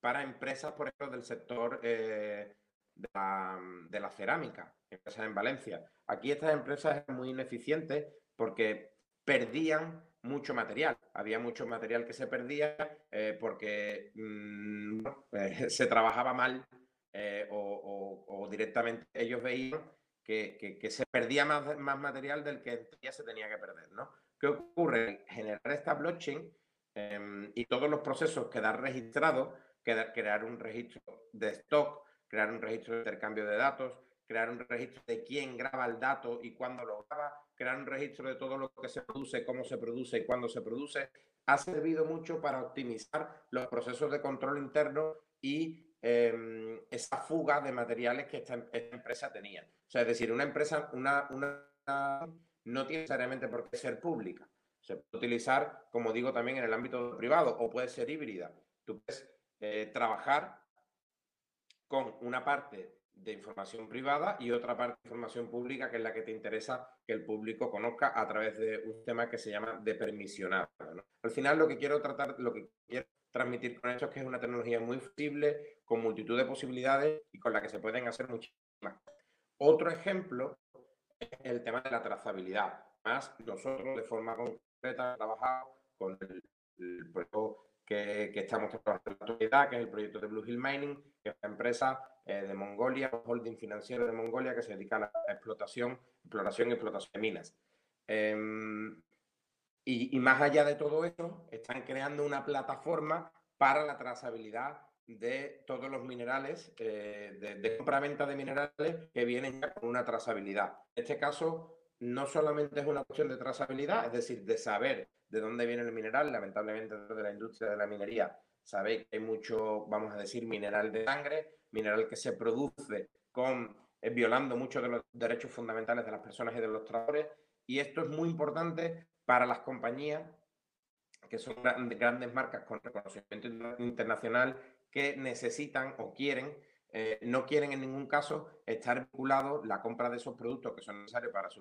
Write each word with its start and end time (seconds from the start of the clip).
para 0.00 0.22
empresas, 0.22 0.72
por 0.72 0.88
ejemplo, 0.88 1.10
del 1.10 1.24
sector 1.24 1.80
eh, 1.82 2.54
de, 2.94 4.00
la, 4.00 4.10
cerámica, 4.10 4.74
empresas 4.90 5.26
en 5.26 5.34
Valencia. 5.34 5.84
Aquí 6.06 6.32
estas 6.32 6.54
empresas 6.54 7.04
eran 7.04 7.18
muy 7.18 7.30
ineficientes 7.30 8.06
porque 8.34 8.94
perdían 9.26 10.02
mucho 10.22 10.54
material. 10.54 10.96
Había 11.12 11.38
mucho 11.38 11.66
material 11.66 12.06
que 12.06 12.14
se 12.14 12.26
perdía 12.26 12.76
porque 13.40 14.10
mm, 14.14 15.04
se 15.68 15.86
trabajaba 15.86 16.32
mal 16.32 16.66
o, 17.50 18.48
directamente 18.50 19.06
ellos 19.14 19.42
veían 19.42 19.80
que, 20.22 20.88
se 20.90 21.06
perdía 21.06 21.44
más, 21.44 21.76
material 21.78 22.44
del 22.44 22.62
que 22.62 22.90
ya 23.00 23.12
se 23.12 23.24
tenía 23.24 23.48
que 23.48 23.58
perder, 23.58 23.92
¿no? 23.92 24.10
¿Qué 24.38 24.48
ocurre? 24.48 25.24
Generar 25.28 25.60
esta 25.70 25.94
blockchain 25.94 26.52
em, 26.94 27.52
y 27.54 27.66
todos 27.66 27.88
los 27.88 28.00
procesos 28.00 28.48
quedar 28.50 28.80
registrados, 28.80 29.54
crear 29.82 30.44
un 30.44 30.58
registro 30.58 31.02
de 31.32 31.50
stock, 31.50 32.04
crear 32.26 32.50
un 32.50 32.60
registro 32.60 32.94
de 32.94 33.00
intercambio 33.00 33.46
de 33.46 33.56
datos, 33.56 33.92
crear 34.26 34.50
un 34.50 34.58
registro 34.58 35.02
de 35.06 35.22
quién 35.22 35.56
graba 35.56 35.86
el 35.86 36.00
dato 36.00 36.40
y 36.42 36.54
cuándo 36.54 36.84
lo 36.84 37.04
graba, 37.04 37.34
crear 37.54 37.76
un 37.76 37.86
registro 37.86 38.28
de 38.28 38.36
todo 38.36 38.56
lo 38.56 38.70
que 38.70 38.88
se 38.88 39.02
produce, 39.02 39.44
cómo 39.44 39.64
se 39.64 39.78
produce 39.78 40.18
y 40.18 40.26
cuándo 40.26 40.48
se 40.48 40.62
produce, 40.62 41.10
ha 41.46 41.58
servido 41.58 42.04
mucho 42.04 42.40
para 42.40 42.62
optimizar 42.62 43.44
los 43.50 43.66
procesos 43.68 44.10
de 44.10 44.20
control 44.20 44.58
interno 44.58 45.14
y 45.40 45.93
em, 46.06 46.80
esa 46.90 47.16
fuga 47.16 47.62
de 47.62 47.72
materiales 47.72 48.26
que 48.26 48.36
esta, 48.36 48.54
empresa 48.72 49.32
tenía. 49.32 49.62
O 49.62 49.90
sea, 49.90 50.02
es 50.02 50.08
decir, 50.08 50.30
una 50.30 50.44
empresa 50.44 50.90
una, 50.92 51.26
no 52.64 52.86
tiene 52.86 53.02
necesariamente 53.02 53.48
por 53.48 53.70
qué 53.70 53.78
ser 53.78 53.98
pública. 54.00 54.46
Se 54.82 54.96
puede 54.96 55.16
utilizar, 55.16 55.88
como 55.90 56.12
digo, 56.12 56.30
también 56.30 56.58
en 56.58 56.64
el 56.64 56.74
ámbito 56.74 57.16
privado 57.16 57.56
o 57.58 57.70
puede 57.70 57.88
ser 57.88 58.10
híbrida. 58.10 58.52
Tú 58.84 59.00
puedes 59.00 59.26
eh, 59.60 59.90
trabajar 59.94 60.60
con 61.88 62.16
una 62.20 62.44
parte 62.44 62.98
de 63.14 63.32
información 63.32 63.88
privada 63.88 64.36
y 64.40 64.50
otra 64.50 64.76
parte 64.76 64.98
de 65.02 65.08
información 65.08 65.48
pública 65.48 65.90
que 65.90 65.96
es 65.96 66.02
la 66.02 66.12
que 66.12 66.20
te 66.20 66.32
interesa 66.32 66.86
que 67.06 67.14
el 67.14 67.24
público 67.24 67.70
conozca 67.70 68.12
a 68.20 68.28
través 68.28 68.58
de 68.58 68.78
un 68.78 69.02
tema 69.06 69.30
que 69.30 69.38
se 69.38 69.50
llama 69.50 69.80
de 69.82 69.94
permisionado. 69.94 70.68
Al 71.22 71.30
final 71.30 71.58
lo 71.58 71.66
que 71.66 71.78
quiero 71.78 72.02
tratar, 72.02 72.34
lo 72.38 72.52
que 72.52 72.68
transmitir 73.34 73.80
con 73.80 73.90
es 73.90 74.00
que 74.06 74.20
es 74.20 74.24
una 74.24 74.38
tecnología 74.38 74.78
muy 74.78 75.00
flexible, 75.00 75.80
con 75.84 76.00
multitud 76.00 76.38
de 76.38 76.44
posibilidades 76.44 77.22
y 77.32 77.40
con 77.40 77.52
la 77.52 77.60
que 77.60 77.68
se 77.68 77.80
pueden 77.80 78.06
hacer 78.06 78.28
muchísimas. 78.28 78.96
Otro 79.58 79.90
ejemplo 79.90 80.56
es 81.18 81.30
el 81.42 81.64
tema 81.64 81.80
de 81.80 81.90
la 81.90 82.00
trazabilidad. 82.00 82.84
Más 83.04 83.34
nosotros 83.40 83.96
de 83.96 84.04
forma 84.04 84.36
concreta 84.36 85.16
trabajado 85.16 85.66
con 85.98 86.16
el, 86.20 86.44
el 86.78 87.10
proyecto 87.10 87.70
que, 87.84 88.32
estamos 88.34 88.70
trabajando 88.70 89.10
en 89.10 89.16
la 89.18 89.24
actualidad, 89.24 89.68
que 89.68 89.76
es 89.76 89.82
el 89.82 89.90
proyecto 89.90 90.20
de 90.20 90.26
Blue 90.28 90.44
Hill 90.46 90.58
Mining, 90.58 91.02
que 91.20 91.30
es 91.30 91.36
una 91.42 91.52
empresa 91.52 92.00
eh, 92.24 92.42
de 92.46 92.54
Mongolia, 92.54 93.10
un 93.12 93.22
holding 93.24 93.56
financiero 93.56 94.06
de 94.06 94.12
Mongolia 94.12 94.54
que 94.54 94.62
se 94.62 94.76
dedica 94.76 94.96
a 94.96 95.00
la 95.00 95.12
explotación, 95.28 95.98
exploración 96.22 96.68
y 96.68 96.72
explotación 96.72 97.10
de 97.14 97.18
minas. 97.18 97.56
Em, 98.06 99.02
y, 99.84 100.18
más 100.18 100.40
allá 100.40 100.64
de 100.64 100.76
todo 100.76 101.04
eso, 101.04 101.46
están 101.50 101.82
creando 101.82 102.24
una 102.24 102.44
plataforma 102.44 103.30
para 103.58 103.84
la 103.84 103.98
trazabilidad 103.98 104.80
de 105.06 105.62
todos 105.66 105.90
los 105.90 106.02
minerales, 106.04 106.72
eh, 106.78 107.36
de, 107.38 107.56
de 107.56 107.76
compra-venta 107.76 108.24
de 108.26 108.36
minerales 108.36 109.10
que 109.12 109.24
vienen 109.24 109.60
ya 109.60 109.74
con 109.74 109.90
una 109.90 110.04
trazabilidad. 110.04 110.78
En 110.94 111.02
este 111.02 111.18
caso, 111.18 111.74
no 112.00 112.26
solamente 112.26 112.80
es 112.80 112.86
una 112.86 113.04
cuestión 113.04 113.28
de 113.28 113.36
trazabilidad, 113.36 114.06
es 114.06 114.12
decir, 114.12 114.44
de 114.44 114.56
saber 114.56 115.08
de 115.28 115.40
dónde 115.40 115.66
viene 115.66 115.82
el 115.82 115.92
mineral. 115.92 116.32
Lamentablemente, 116.32 116.94
dentro 116.94 117.16
de 117.16 117.22
la 117.22 117.32
industria 117.32 117.70
de 117.70 117.76
la 117.76 117.86
minería, 117.86 118.38
sabéis 118.62 119.06
que 119.06 119.16
hay 119.16 119.22
mucho, 119.22 119.86
vamos 119.86 120.14
a 120.14 120.16
decir, 120.16 120.46
mineral 120.46 120.90
de 120.92 121.04
sangre, 121.04 121.58
mineral 121.72 122.08
que 122.08 122.16
se 122.16 122.32
produce 122.32 123.10
con, 123.30 123.76
eh, 124.00 124.10
violando 124.10 124.56
muchos 124.56 124.82
de 124.82 124.88
los 124.88 125.02
derechos 125.12 125.50
fundamentales 125.50 126.04
de 126.04 126.10
las 126.10 126.20
personas 126.20 126.54
y 126.56 126.60
de 126.60 126.68
los 126.68 126.84
trabajadores. 126.84 127.26
Y 127.66 127.78
esto 127.78 128.02
es 128.02 128.08
muy 128.08 128.30
importante 128.30 129.08
para 129.24 129.46
las 129.46 129.60
compañías 129.60 130.22
que 131.28 131.38
son 131.38 131.56
grandes 131.62 132.32
marcas 132.32 132.64
con 132.64 132.80
reconocimiento 132.82 133.48
internacional 133.82 134.56
que 134.90 135.16
necesitan 135.16 135.94
o 135.98 136.12
quieren, 136.12 136.56
eh, 136.92 137.18
no 137.22 137.44
quieren 137.44 137.72
en 137.72 137.80
ningún 137.80 138.06
caso 138.06 138.48
estar 138.64 139.00
vinculados 139.00 139.66
la 139.66 139.82
compra 139.82 140.08
de 140.08 140.18
esos 140.18 140.36
productos 140.36 140.74
que 140.74 140.82
son 140.82 141.00
necesarios 141.00 141.32
para 141.32 141.50
su, 141.50 141.60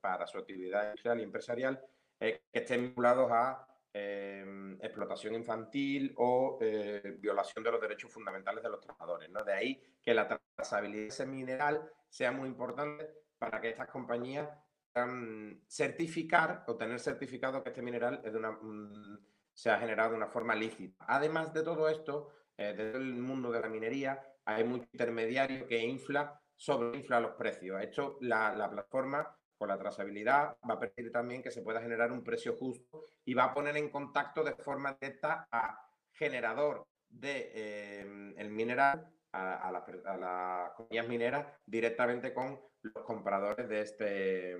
para 0.00 0.26
su 0.26 0.38
actividad 0.38 0.84
industrial 0.84 1.20
y 1.20 1.22
empresarial 1.22 1.84
eh, 2.18 2.42
que 2.52 2.58
estén 2.58 2.82
vinculados 2.82 3.30
a 3.30 3.64
em, 3.92 4.74
explotación 4.82 5.34
infantil 5.34 6.12
o 6.16 6.58
eh, 6.60 7.16
violación 7.20 7.62
de 7.62 7.70
los 7.70 7.80
derechos 7.80 8.10
fundamentales 8.10 8.62
de 8.62 8.70
los 8.70 8.80
trabajadores. 8.80 9.30
¿no? 9.30 9.44
De 9.44 9.52
ahí 9.52 9.80
que 10.02 10.14
la 10.14 10.40
trazabilidad 10.56 11.02
de 11.02 11.08
ese 11.08 11.26
mineral 11.26 11.88
sea 12.08 12.32
muy 12.32 12.48
importante 12.48 13.08
para 13.38 13.60
que 13.60 13.68
estas 13.68 13.88
compañías 13.88 14.48
puedan 14.92 15.62
certificar 15.68 16.64
o 16.66 16.76
tener 16.76 17.00
certificado 17.00 17.62
que 17.62 17.70
este 17.70 17.82
mineral 17.82 18.22
mm, 18.62 19.16
se 19.52 19.70
ha 19.70 19.78
generado 19.78 20.10
de 20.10 20.16
una 20.16 20.28
forma 20.28 20.54
lícita. 20.54 21.04
Además 21.08 21.52
de 21.52 21.62
todo 21.62 21.88
esto, 21.88 22.30
eh, 22.56 22.74
desde 22.76 22.98
el 22.98 23.14
mundo 23.14 23.50
de 23.50 23.60
la 23.60 23.68
minería 23.68 24.22
hay 24.44 24.64
mucho 24.64 24.86
intermediario 24.92 25.66
que 25.66 25.78
infla, 25.78 26.40
sobreinfla 26.56 27.20
los 27.20 27.32
precios. 27.32 27.80
Esto 27.82 28.18
la, 28.20 28.54
la 28.54 28.70
plataforma 28.70 29.36
con 29.56 29.68
la 29.68 29.78
trazabilidad 29.78 30.56
va 30.68 30.74
a 30.74 30.78
permitir 30.78 31.12
también 31.12 31.42
que 31.42 31.50
se 31.50 31.62
pueda 31.62 31.80
generar 31.80 32.10
un 32.10 32.24
precio 32.24 32.56
justo 32.56 33.04
y 33.24 33.34
va 33.34 33.44
a 33.44 33.54
poner 33.54 33.76
en 33.76 33.90
contacto 33.90 34.42
de 34.42 34.54
forma 34.56 34.96
directa 35.00 35.46
a 35.50 35.88
generador 36.12 36.86
de 37.08 37.52
eh, 37.54 38.34
el 38.36 38.50
mineral 38.50 39.08
a, 39.32 39.72
las 39.72 40.72
compañías 40.74 41.08
mineras 41.08 41.46
directamente 41.66 42.32
con 42.32 42.60
los 42.82 43.04
compradores 43.04 43.68
de 43.68 43.80
este, 43.80 44.56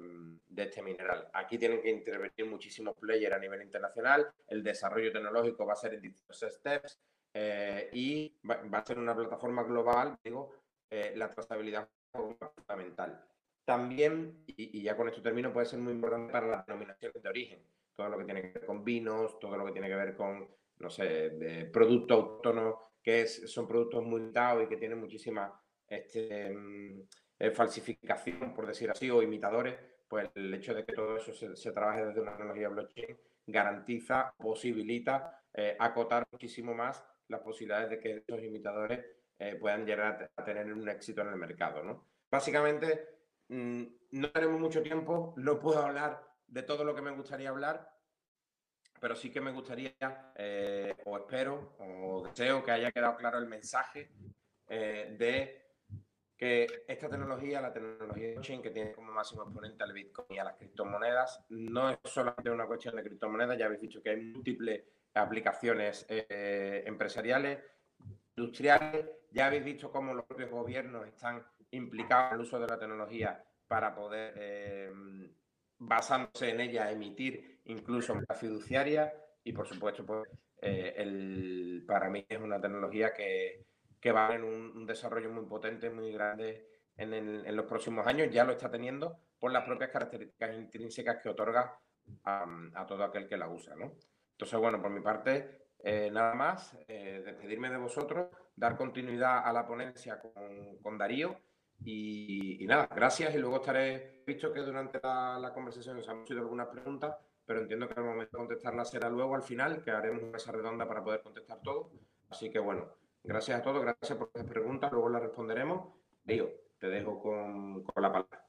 de 0.48 0.62
este 0.62 0.82
mineral. 0.82 1.28
Aquí 1.32 1.58
tienen 1.58 1.82
que 1.82 1.90
intervenir 1.90 2.46
muchísimos 2.46 2.96
players 2.96 3.34
a 3.34 3.38
nivel 3.38 3.62
internacional. 3.62 4.32
El 4.46 4.62
desarrollo 4.62 5.12
tecnológico 5.12 5.66
va 5.66 5.72
a 5.72 5.76
ser 5.76 5.94
en 5.94 6.02
distintos 6.02 6.44
steps 6.48 7.00
eh, 7.34 7.90
y 7.92 8.38
va, 8.48 8.78
a 8.78 8.84
ser 8.84 8.98
una 8.98 9.14
plataforma 9.14 9.64
global. 9.64 10.16
Digo, 10.22 10.54
eh, 10.90 11.12
la 11.16 11.28
trazabilidad 11.28 11.88
fundamental. 12.12 13.24
También, 13.64 14.44
y, 14.46 14.82
ya 14.82 14.96
con 14.96 15.08
esto 15.08 15.22
termino, 15.22 15.52
puede 15.52 15.66
ser 15.66 15.78
muy 15.80 15.92
importante 15.92 16.32
para 16.32 16.46
las 16.46 16.66
denominaciones 16.66 17.22
de 17.22 17.28
origen. 17.28 17.62
Todo 17.94 18.08
lo 18.08 18.18
que 18.18 18.24
tiene 18.24 18.42
que 18.42 18.58
ver 18.58 18.66
con 18.66 18.84
vinos, 18.84 19.38
todo 19.38 19.56
lo 19.56 19.66
que 19.66 19.72
tiene 19.72 19.88
que 19.88 19.96
ver 19.96 20.16
con, 20.16 20.48
no 20.78 20.90
sé, 20.90 21.30
de 21.30 21.66
producto 21.66 22.14
autónomo, 22.14 22.91
que 23.02 23.26
son 23.26 23.66
productos 23.66 24.04
muy 24.04 24.30
y 24.62 24.68
que 24.68 24.76
tienen 24.76 25.00
muchísima 25.00 25.60
este, 25.86 26.50
mm, 26.54 27.02
eh, 27.38 27.50
falsificación, 27.50 28.54
por 28.54 28.66
decir 28.66 28.90
así, 28.90 29.10
o 29.10 29.22
imitadores, 29.22 29.76
pues 30.08 30.30
el 30.34 30.52
hecho 30.54 30.74
de 30.74 30.84
que 30.84 30.92
todo 30.92 31.16
eso 31.16 31.32
se, 31.32 31.72
trabaje 31.72 32.04
desde 32.06 32.20
una 32.20 32.32
tecnología 32.32 32.68
blockchain 32.68 33.18
garantiza, 33.46 34.34
posibilita 34.38 35.42
eh, 35.52 35.76
acotar 35.78 36.26
muchísimo 36.30 36.74
más 36.74 37.04
las 37.28 37.40
posibilidades 37.40 37.90
de 37.90 37.98
que 37.98 38.24
esos 38.26 38.42
imitadores 38.42 39.04
eh, 39.38 39.56
puedan 39.56 39.84
llegar 39.84 40.30
a, 40.36 40.44
tener 40.44 40.72
un 40.72 40.88
éxito 40.88 41.22
en 41.22 41.28
el 41.28 41.36
mercado. 41.36 41.82
¿no? 41.82 42.06
Básicamente, 42.30 43.22
Mm, 43.52 43.84
no 44.12 44.30
tenemos 44.30 44.58
mucho 44.58 44.82
tiempo, 44.82 45.34
no 45.36 45.58
puedo 45.58 45.78
hablar 45.82 46.22
de 46.46 46.62
todo 46.62 46.84
lo 46.84 46.94
que 46.94 47.02
me 47.02 47.10
gustaría 47.10 47.50
hablar, 47.50 47.91
pero 49.02 49.16
sí 49.16 49.32
que 49.32 49.40
me 49.40 49.50
gustaría, 49.50 50.32
eh, 50.36 50.94
o 51.06 51.18
espero, 51.18 51.74
o 51.80 52.22
deseo 52.22 52.62
que 52.62 52.70
haya 52.70 52.92
quedado 52.92 53.16
claro 53.16 53.36
el 53.38 53.48
mensaje 53.48 54.12
eh, 54.68 55.16
de 55.18 55.72
que 56.36 56.84
esta 56.86 57.08
tecnología, 57.08 57.60
la 57.60 57.72
tecnología 57.72 58.34
blockchain, 58.34 58.62
que 58.62 58.70
tiene 58.70 58.92
como 58.92 59.10
máximo 59.10 59.42
exponente 59.42 59.82
al 59.82 59.92
Bitcoin 59.92 60.28
y 60.30 60.38
a 60.38 60.44
las 60.44 60.54
criptomonedas, 60.54 61.44
no 61.48 61.90
es 61.90 61.98
solamente 62.04 62.48
una 62.48 62.66
cuestión 62.66 62.94
de 62.94 63.02
criptomonedas, 63.02 63.58
ya 63.58 63.66
habéis 63.66 63.80
dicho 63.80 64.00
que 64.00 64.10
hay 64.10 64.20
múltiples 64.20 64.84
aplicaciones 65.14 66.06
eh, 66.08 66.84
empresariales, 66.86 67.58
industriales, 68.36 69.04
ya 69.32 69.46
habéis 69.46 69.64
visto 69.64 69.90
cómo 69.90 70.14
los 70.14 70.26
propios 70.26 70.50
gobiernos 70.50 71.08
están 71.08 71.44
implicado 71.72 72.28
en 72.28 72.34
el 72.34 72.40
uso 72.42 72.60
de 72.60 72.68
la 72.68 72.78
tecnología 72.78 73.44
para 73.66 73.96
poder, 73.96 74.92
basándose 75.78 76.50
en 76.50 76.60
ella, 76.60 76.88
emitir 76.92 77.51
incluso 77.64 78.14
la 78.28 78.34
fiduciaria 78.34 79.12
y, 79.44 79.52
por 79.52 79.66
supuesto, 79.66 80.04
pues, 80.04 80.28
eh, 80.60 80.94
el, 80.96 81.84
para 81.86 82.08
mí 82.08 82.24
es 82.28 82.40
una 82.40 82.60
tecnología 82.60 83.12
que, 83.12 83.64
va 84.12 84.26
a 84.26 84.28
tener 84.28 84.44
un, 84.44 84.86
desarrollo 84.86 85.30
muy 85.30 85.46
potente, 85.46 85.90
muy 85.90 86.12
grande 86.12 86.66
en, 86.96 87.56
los 87.56 87.66
próximos 87.66 88.06
años. 88.06 88.28
Ya 88.30 88.44
lo 88.44 88.52
está 88.52 88.70
teniendo 88.70 89.18
por 89.38 89.52
las 89.52 89.64
propias 89.64 89.90
características 89.90 90.56
intrínsecas 90.56 91.22
que 91.22 91.28
otorga 91.28 91.78
a, 92.24 92.86
todo 92.86 93.04
aquel 93.04 93.28
que 93.28 93.36
la 93.36 93.48
usa. 93.48 93.74
¿no? 93.76 93.92
Entonces, 94.32 94.58
bueno, 94.58 94.80
por 94.80 94.90
mi 94.90 95.00
parte, 95.00 95.66
eh, 95.82 96.10
nada 96.12 96.34
más, 96.34 96.76
despedirme 96.86 97.70
de 97.70 97.78
vosotros, 97.78 98.28
dar 98.56 98.76
continuidad 98.76 99.46
a 99.46 99.52
la 99.52 99.66
ponencia 99.66 100.20
con, 100.20 100.76
con 100.78 100.98
Darío 100.98 101.40
y, 101.84 102.64
nada, 102.66 102.88
gracias 102.94 103.34
y 103.34 103.38
luego 103.38 103.56
estaré, 103.56 104.22
visto 104.26 104.52
que 104.52 104.60
durante 104.60 105.00
la, 105.02 105.50
conversación 105.52 105.96
nos 105.96 106.08
han 106.08 106.26
sido 106.26 106.40
algunas 106.40 106.68
preguntas, 106.68 107.16
pero 107.46 107.60
entiendo 107.60 107.88
que 107.88 107.94
el 107.94 108.06
momento 108.06 108.36
de 108.36 108.44
contestarlas 108.44 108.90
será 108.90 109.08
luego 109.08 109.34
al 109.34 109.42
final, 109.42 109.82
que 109.82 109.90
haremos 109.90 110.22
una 110.22 110.32
mesa 110.32 110.52
redonda 110.52 110.86
para 110.86 111.02
poder 111.02 111.22
contestar 111.22 111.60
todo. 111.62 111.90
Así 112.30 112.50
que 112.50 112.58
bueno, 112.58 112.88
gracias 113.22 113.60
a 113.60 113.62
todos, 113.62 113.82
gracias 113.82 114.18
por 114.18 114.30
las 114.34 114.44
preguntas, 114.44 114.92
luego 114.92 115.08
las 115.08 115.22
responderemos. 115.22 115.94
Digo, 116.24 116.50
te 116.78 116.88
dejo 116.88 117.20
con, 117.20 117.82
con 117.82 118.02
la 118.02 118.12
palabra. 118.12 118.41